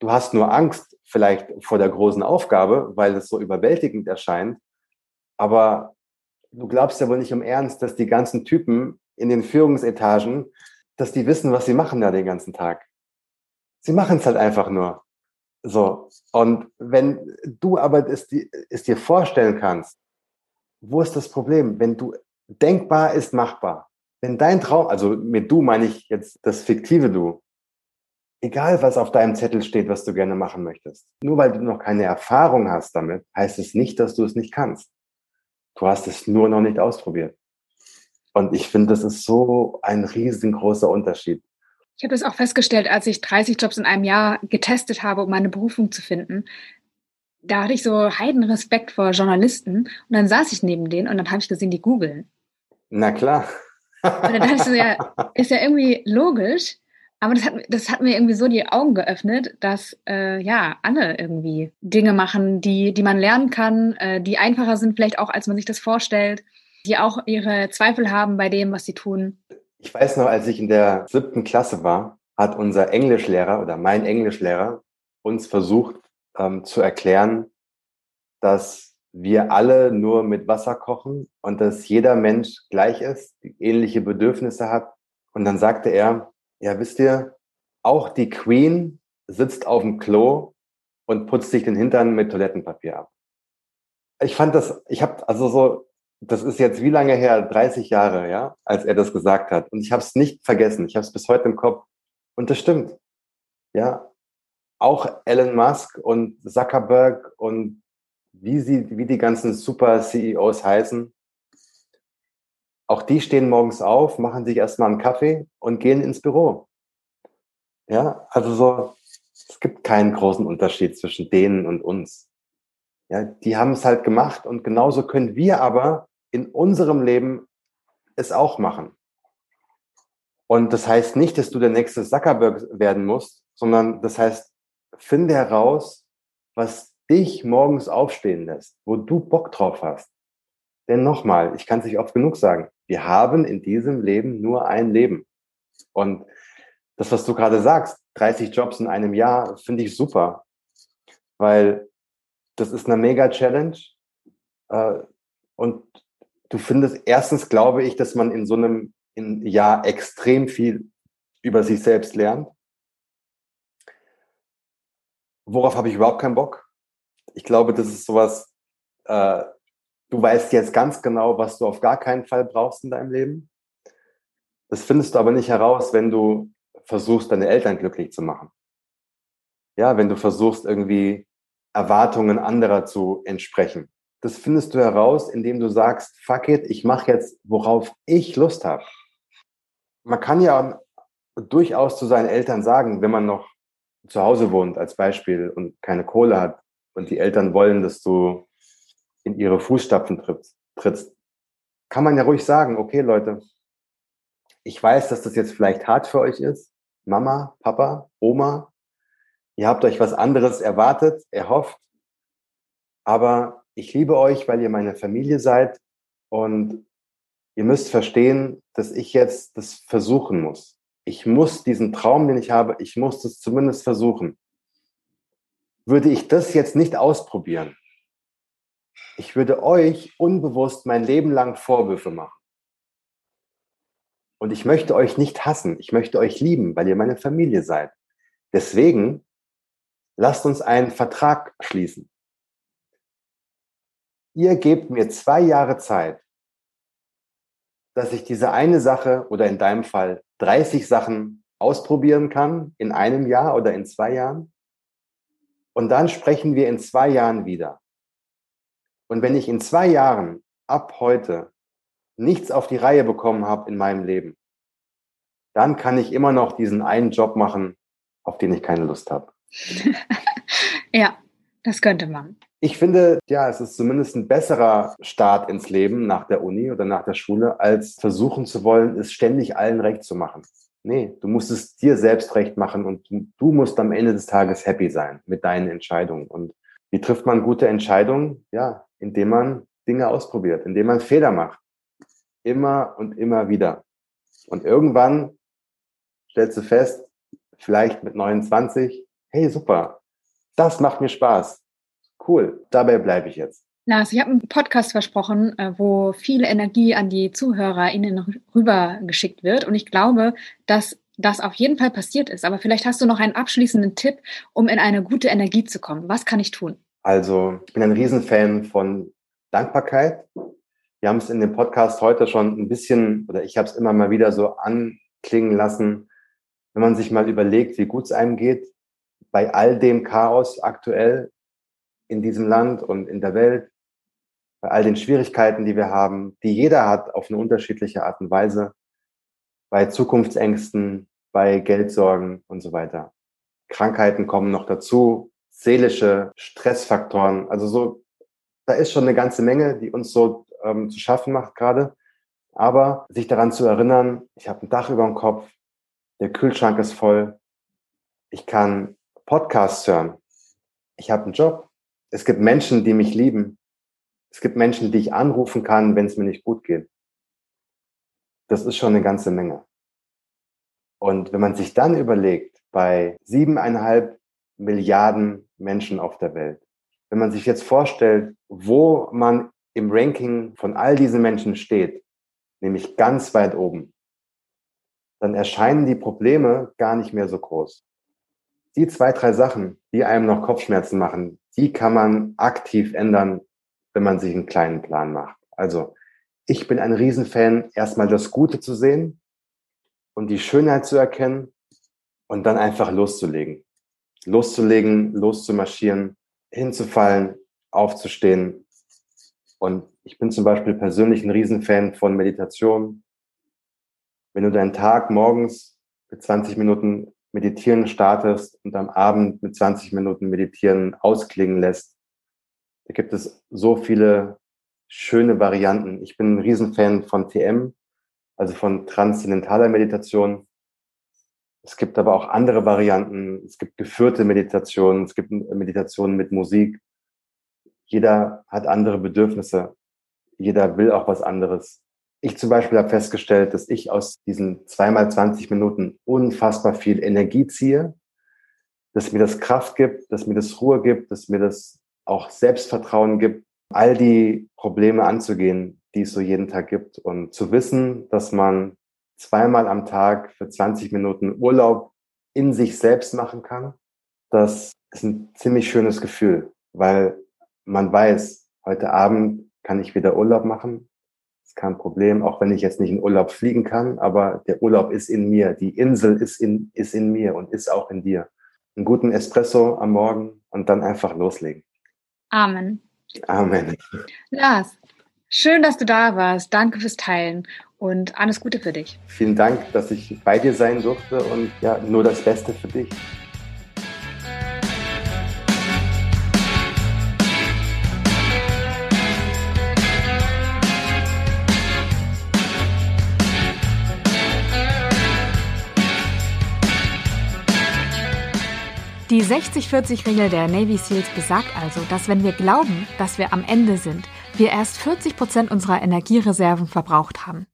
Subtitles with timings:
[0.00, 4.58] Du hast nur Angst vielleicht vor der großen Aufgabe, weil es so überwältigend erscheint.
[5.36, 5.94] Aber
[6.50, 10.46] du glaubst ja wohl nicht im Ernst, dass die ganzen Typen in den Führungsetagen,
[10.96, 12.86] dass die wissen, was sie machen da den ganzen Tag.
[13.80, 15.02] Sie machen es halt einfach nur.
[15.62, 16.08] So.
[16.32, 18.28] Und wenn du aber es,
[18.70, 19.98] es dir vorstellen kannst,
[20.80, 21.78] wo ist das Problem?
[21.78, 22.14] Wenn du
[22.48, 23.88] denkbar ist machbar.
[24.24, 27.42] Wenn dein Traum, also mit du meine ich jetzt das fiktive Du,
[28.40, 31.78] egal was auf deinem Zettel steht, was du gerne machen möchtest, nur weil du noch
[31.78, 34.88] keine Erfahrung hast damit, heißt es nicht, dass du es nicht kannst.
[35.74, 37.36] Du hast es nur noch nicht ausprobiert.
[38.32, 41.44] Und ich finde, das ist so ein riesengroßer Unterschied.
[41.98, 45.28] Ich habe das auch festgestellt, als ich 30 Jobs in einem Jahr getestet habe, um
[45.28, 46.46] meine Berufung zu finden.
[47.42, 51.30] Da hatte ich so Heidenrespekt vor Journalisten und dann saß ich neben denen und dann
[51.30, 52.30] habe ich gesehen, die googeln.
[52.88, 53.46] Na klar.
[54.04, 54.96] Und dann so, ja,
[55.34, 56.76] ist ja irgendwie logisch,
[57.20, 61.18] aber das hat, das hat mir irgendwie so die Augen geöffnet, dass äh, ja alle
[61.18, 65.46] irgendwie Dinge machen, die, die man lernen kann, äh, die einfacher sind vielleicht auch, als
[65.46, 66.44] man sich das vorstellt,
[66.84, 69.38] die auch ihre Zweifel haben bei dem, was sie tun.
[69.78, 74.04] Ich weiß noch, als ich in der siebten Klasse war, hat unser Englischlehrer oder mein
[74.04, 74.82] Englischlehrer
[75.22, 75.96] uns versucht
[76.38, 77.46] ähm, zu erklären,
[78.40, 84.68] dass wir alle nur mit Wasser kochen und dass jeder Mensch gleich ist, ähnliche Bedürfnisse
[84.68, 84.92] hat.
[85.32, 87.36] Und dann sagte er, ja, wisst ihr,
[87.82, 90.54] auch die Queen sitzt auf dem Klo
[91.06, 93.10] und putzt sich den Hintern mit Toilettenpapier ab.
[94.22, 95.86] Ich fand das, ich habe also so
[96.26, 97.42] das ist jetzt wie lange her?
[97.42, 99.70] 30 Jahre, ja, als er das gesagt hat.
[99.72, 100.86] Und ich habe es nicht vergessen.
[100.86, 101.84] Ich habe es bis heute im Kopf.
[102.36, 102.96] Und das stimmt.
[103.74, 104.10] Ja,
[104.78, 107.82] auch Elon Musk und Zuckerberg und
[108.44, 111.12] wie sie, wie die ganzen super CEOs heißen.
[112.86, 116.68] Auch die stehen morgens auf, machen sich erstmal einen Kaffee und gehen ins Büro.
[117.88, 118.96] Ja, also so,
[119.32, 122.28] es gibt keinen großen Unterschied zwischen denen und uns.
[123.08, 127.46] Ja, die haben es halt gemacht und genauso können wir aber in unserem Leben
[128.16, 128.94] es auch machen.
[130.46, 134.52] Und das heißt nicht, dass du der nächste Zuckerberg werden musst, sondern das heißt,
[134.98, 136.04] finde heraus,
[136.54, 140.10] was dich morgens aufstehen lässt, wo du Bock drauf hast.
[140.88, 144.68] Denn nochmal, ich kann es nicht oft genug sagen, wir haben in diesem Leben nur
[144.68, 145.26] ein Leben.
[145.92, 146.26] Und
[146.96, 150.44] das, was du gerade sagst, 30 Jobs in einem Jahr, finde ich super,
[151.38, 151.88] weil
[152.56, 153.76] das ist eine mega Challenge.
[154.68, 154.98] Äh,
[155.56, 155.84] und
[156.50, 160.90] du findest, erstens glaube ich, dass man in so einem in Jahr extrem viel
[161.42, 162.48] über sich selbst lernt.
[165.46, 166.63] Worauf habe ich überhaupt keinen Bock?
[167.32, 168.52] Ich glaube, das ist sowas,
[169.04, 169.42] äh,
[170.10, 173.50] du weißt jetzt ganz genau, was du auf gar keinen Fall brauchst in deinem Leben.
[174.68, 176.50] Das findest du aber nicht heraus, wenn du
[176.84, 178.50] versuchst, deine Eltern glücklich zu machen.
[179.76, 181.26] Ja, wenn du versuchst, irgendwie
[181.72, 183.88] Erwartungen anderer zu entsprechen
[184.24, 188.64] das findest du heraus, indem du sagst, fuck it, ich mache jetzt, worauf ich Lust
[188.64, 188.82] habe.
[190.02, 190.80] Man kann ja
[191.36, 193.46] durchaus zu seinen Eltern sagen, wenn man noch
[194.08, 196.58] zu Hause wohnt als Beispiel und keine Kohle hat
[196.94, 198.46] und die Eltern wollen, dass du
[199.24, 200.22] in ihre Fußstapfen
[200.76, 201.16] trittst,
[201.88, 203.42] kann man ja ruhig sagen, okay Leute,
[204.64, 206.72] ich weiß, dass das jetzt vielleicht hart für euch ist.
[207.04, 208.72] Mama, Papa, Oma,
[209.56, 211.78] ihr habt euch was anderes erwartet, erhofft,
[213.04, 215.78] aber ich liebe euch, weil ihr meine Familie seid
[216.30, 216.86] und
[217.56, 220.78] ihr müsst verstehen, dass ich jetzt das versuchen muss.
[221.04, 224.38] Ich muss diesen Traum, den ich habe, ich muss das zumindest versuchen.
[225.86, 227.76] Würde ich das jetzt nicht ausprobieren,
[229.16, 232.36] ich würde euch unbewusst mein Leben lang Vorwürfe machen.
[234.38, 237.92] Und ich möchte euch nicht hassen, ich möchte euch lieben, weil ihr meine Familie seid.
[238.52, 239.24] Deswegen
[240.16, 242.10] lasst uns einen Vertrag schließen
[244.34, 246.20] ihr gebt mir zwei Jahre Zeit,
[247.96, 253.26] dass ich diese eine Sache oder in deinem Fall 30 Sachen ausprobieren kann in einem
[253.26, 254.52] Jahr oder in zwei Jahren.
[255.74, 257.80] Und dann sprechen wir in zwei Jahren wieder.
[259.08, 261.52] Und wenn ich in zwei Jahren ab heute
[262.16, 264.36] nichts auf die Reihe bekommen habe in meinem Leben,
[265.54, 267.76] dann kann ich immer noch diesen einen Job machen,
[268.24, 269.32] auf den ich keine Lust habe.
[270.92, 271.16] ja,
[271.62, 276.26] das könnte man Ich finde, ja, es ist zumindest ein besserer Start ins Leben nach
[276.26, 280.14] der Uni oder nach der Schule, als versuchen zu wollen, es ständig allen recht zu
[280.14, 280.42] machen.
[280.86, 284.66] Nee, du musst es dir selbst recht machen und du musst am Ende des Tages
[284.66, 286.26] happy sein mit deinen Entscheidungen.
[286.26, 286.54] Und
[286.90, 288.46] wie trifft man gute Entscheidungen?
[288.52, 291.58] Ja, indem man Dinge ausprobiert, indem man Fehler macht.
[292.42, 293.82] Immer und immer wieder.
[294.46, 295.38] Und irgendwann
[296.30, 297.02] stellst du fest,
[297.56, 300.02] vielleicht mit 29, hey, super,
[300.54, 301.62] das macht mir Spaß.
[302.28, 303.64] Cool, dabei bleibe ich jetzt.
[303.86, 309.66] Lars, ich habe einen Podcast versprochen, äh, wo viel Energie an die ZuhörerInnen rübergeschickt wird.
[309.66, 310.32] Und ich glaube,
[310.64, 312.46] dass das auf jeden Fall passiert ist.
[312.46, 314.20] Aber vielleicht hast du noch einen abschließenden Tipp,
[314.54, 316.08] um in eine gute Energie zu kommen.
[316.08, 316.78] Was kann ich tun?
[317.02, 319.12] Also, ich bin ein Riesenfan von
[319.50, 320.24] Dankbarkeit.
[320.34, 323.92] Wir haben es in dem Podcast heute schon ein bisschen, oder ich habe es immer
[323.92, 326.08] mal wieder so anklingen lassen,
[326.72, 328.66] wenn man sich mal überlegt, wie gut es einem geht,
[329.30, 331.30] bei all dem Chaos aktuell
[332.08, 333.70] in diesem Land und in der Welt,
[334.64, 338.30] bei all den Schwierigkeiten, die wir haben, die jeder hat auf eine unterschiedliche Art und
[338.30, 338.72] Weise,
[339.68, 343.12] bei Zukunftsängsten, bei Geldsorgen und so weiter.
[343.68, 348.04] Krankheiten kommen noch dazu, seelische Stressfaktoren, also so,
[348.64, 351.94] da ist schon eine ganze Menge, die uns so ähm, zu schaffen macht gerade.
[352.54, 355.46] Aber sich daran zu erinnern, ich habe ein Dach über dem Kopf,
[356.20, 357.38] der Kühlschrank ist voll,
[358.30, 358.96] ich kann
[359.26, 360.16] Podcasts hören,
[360.96, 361.68] ich habe einen Job,
[362.08, 363.58] es gibt Menschen, die mich lieben,
[364.34, 366.90] es gibt Menschen, die ich anrufen kann, wenn es mir nicht gut geht.
[368.48, 369.64] Das ist schon eine ganze Menge.
[370.98, 374.18] Und wenn man sich dann überlegt, bei siebeneinhalb
[374.56, 376.60] Milliarden Menschen auf der Welt,
[377.10, 382.04] wenn man sich jetzt vorstellt, wo man im Ranking von all diesen Menschen steht,
[382.60, 383.92] nämlich ganz weit oben,
[385.20, 387.86] dann erscheinen die Probleme gar nicht mehr so groß.
[388.74, 393.40] Die zwei, drei Sachen, die einem noch Kopfschmerzen machen, die kann man aktiv ändern,
[393.94, 395.36] wenn man sich einen kleinen Plan macht.
[395.52, 395.94] Also
[396.46, 399.20] ich bin ein Riesenfan, erstmal das Gute zu sehen
[400.14, 401.54] und die Schönheit zu erkennen
[402.26, 403.64] und dann einfach loszulegen.
[404.26, 406.16] Loszulegen, loszumarschieren,
[406.50, 407.36] hinzufallen,
[407.70, 408.66] aufzustehen.
[409.58, 413.02] Und ich bin zum Beispiel persönlich ein Riesenfan von Meditation.
[414.34, 415.78] Wenn du deinen Tag morgens
[416.10, 421.93] mit 20 Minuten meditieren startest und am Abend mit 20 Minuten meditieren ausklingen lässt,
[422.86, 424.38] da gibt es so viele
[424.88, 426.02] schöne Varianten.
[426.02, 427.74] Ich bin ein Riesenfan von TM,
[428.36, 430.46] also von transzendentaler Meditation.
[431.62, 433.42] Es gibt aber auch andere Varianten.
[433.44, 436.78] Es gibt geführte Meditationen, es gibt Meditationen mit Musik.
[437.86, 439.74] Jeder hat andere Bedürfnisse.
[440.36, 441.80] Jeder will auch was anderes.
[442.20, 447.46] Ich zum Beispiel habe festgestellt, dass ich aus diesen zweimal 20 Minuten unfassbar viel Energie
[447.46, 447.94] ziehe,
[448.94, 453.18] dass mir das Kraft gibt, dass mir das Ruhe gibt, dass mir das auch Selbstvertrauen
[453.18, 458.32] gibt, all die Probleme anzugehen, die es so jeden Tag gibt und zu wissen, dass
[458.32, 458.76] man
[459.16, 461.92] zweimal am Tag für 20 Minuten Urlaub
[462.34, 463.74] in sich selbst machen kann,
[464.30, 467.16] das ist ein ziemlich schönes Gefühl, weil
[467.64, 470.88] man weiß, heute Abend kann ich wieder Urlaub machen.
[471.44, 474.90] Ist kein Problem, auch wenn ich jetzt nicht in Urlaub fliegen kann, aber der Urlaub
[474.90, 478.28] ist in mir, die Insel ist in, ist in mir und ist auch in dir.
[478.76, 481.62] Einen guten Espresso am Morgen und dann einfach loslegen.
[482.30, 482.80] Amen.
[483.28, 483.76] Amen.
[484.30, 484.76] Lars,
[485.28, 486.52] schön, dass du da warst.
[486.52, 487.46] Danke fürs Teilen
[487.78, 488.98] und alles Gute für dich.
[489.06, 492.88] Vielen Dank, dass ich bei dir sein durfte und ja, nur das Beste für dich.
[509.14, 513.78] Die 60-40-Regel der Navy SEALs besagt also, dass wenn wir glauben, dass wir am Ende
[513.78, 517.46] sind, wir erst 40 Prozent unserer Energiereserven verbraucht haben.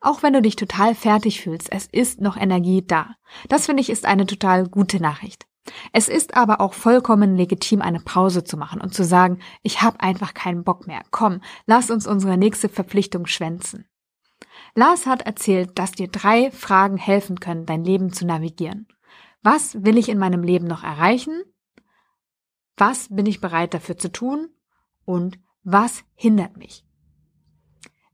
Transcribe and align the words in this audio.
Auch 0.00 0.22
wenn 0.22 0.32
du 0.32 0.40
dich 0.40 0.54
total 0.54 0.94
fertig 0.94 1.40
fühlst, 1.40 1.72
es 1.72 1.86
ist 1.86 2.20
noch 2.20 2.36
Energie 2.36 2.86
da. 2.86 3.16
Das 3.48 3.66
finde 3.66 3.80
ich 3.80 3.90
ist 3.90 4.06
eine 4.06 4.26
total 4.26 4.68
gute 4.68 5.02
Nachricht. 5.02 5.44
Es 5.92 6.08
ist 6.08 6.36
aber 6.36 6.60
auch 6.60 6.72
vollkommen 6.72 7.34
legitim, 7.34 7.82
eine 7.82 7.98
Pause 7.98 8.44
zu 8.44 8.56
machen 8.56 8.80
und 8.80 8.94
zu 8.94 9.02
sagen, 9.02 9.40
ich 9.64 9.82
habe 9.82 9.98
einfach 9.98 10.34
keinen 10.34 10.62
Bock 10.62 10.86
mehr. 10.86 11.02
Komm, 11.10 11.40
lass 11.66 11.90
uns 11.90 12.06
unsere 12.06 12.36
nächste 12.36 12.68
Verpflichtung 12.68 13.26
schwänzen. 13.26 13.88
Lars 14.76 15.06
hat 15.06 15.22
erzählt, 15.22 15.80
dass 15.80 15.90
dir 15.90 16.06
drei 16.06 16.52
Fragen 16.52 16.96
helfen 16.96 17.40
können, 17.40 17.66
dein 17.66 17.82
Leben 17.82 18.12
zu 18.12 18.24
navigieren. 18.24 18.86
Was 19.42 19.84
will 19.84 19.98
ich 19.98 20.08
in 20.08 20.18
meinem 20.18 20.42
Leben 20.42 20.66
noch 20.66 20.84
erreichen? 20.84 21.42
Was 22.76 23.08
bin 23.14 23.26
ich 23.26 23.40
bereit 23.40 23.74
dafür 23.74 23.96
zu 23.96 24.10
tun? 24.10 24.50
Und 25.04 25.38
was 25.62 26.04
hindert 26.14 26.56
mich? 26.56 26.84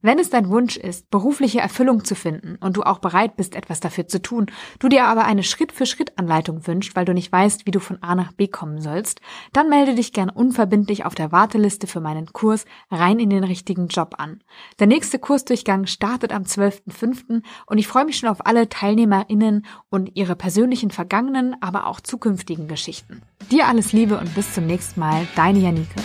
Wenn 0.00 0.20
es 0.20 0.30
dein 0.30 0.48
Wunsch 0.48 0.76
ist, 0.76 1.10
berufliche 1.10 1.58
Erfüllung 1.58 2.04
zu 2.04 2.14
finden 2.14 2.56
und 2.60 2.76
du 2.76 2.82
auch 2.82 3.00
bereit 3.00 3.34
bist, 3.34 3.56
etwas 3.56 3.80
dafür 3.80 4.06
zu 4.06 4.22
tun, 4.22 4.46
du 4.78 4.88
dir 4.88 5.06
aber 5.06 5.24
eine 5.24 5.42
Schritt-für-Schritt-Anleitung 5.42 6.68
wünscht, 6.68 6.94
weil 6.94 7.04
du 7.04 7.12
nicht 7.12 7.32
weißt, 7.32 7.66
wie 7.66 7.72
du 7.72 7.80
von 7.80 8.00
A 8.00 8.14
nach 8.14 8.30
B 8.30 8.46
kommen 8.46 8.80
sollst, 8.80 9.20
dann 9.52 9.68
melde 9.68 9.96
dich 9.96 10.12
gern 10.12 10.30
unverbindlich 10.30 11.04
auf 11.04 11.16
der 11.16 11.32
Warteliste 11.32 11.88
für 11.88 11.98
meinen 11.98 12.32
Kurs 12.32 12.64
rein 12.92 13.18
in 13.18 13.30
den 13.30 13.42
richtigen 13.42 13.88
Job 13.88 14.14
an. 14.18 14.40
Der 14.78 14.86
nächste 14.86 15.18
Kursdurchgang 15.18 15.86
startet 15.86 16.32
am 16.32 16.44
12.05. 16.44 17.42
und 17.66 17.78
ich 17.78 17.88
freue 17.88 18.04
mich 18.04 18.18
schon 18.18 18.28
auf 18.28 18.46
alle 18.46 18.68
TeilnehmerInnen 18.68 19.66
und 19.90 20.14
ihre 20.14 20.36
persönlichen 20.36 20.92
vergangenen, 20.92 21.56
aber 21.60 21.88
auch 21.88 22.00
zukünftigen 22.00 22.68
Geschichten. 22.68 23.22
Dir 23.50 23.66
alles 23.66 23.92
Liebe 23.92 24.16
und 24.16 24.32
bis 24.36 24.54
zum 24.54 24.66
nächsten 24.66 25.00
Mal, 25.00 25.26
deine 25.34 25.58
Janike. 25.58 26.00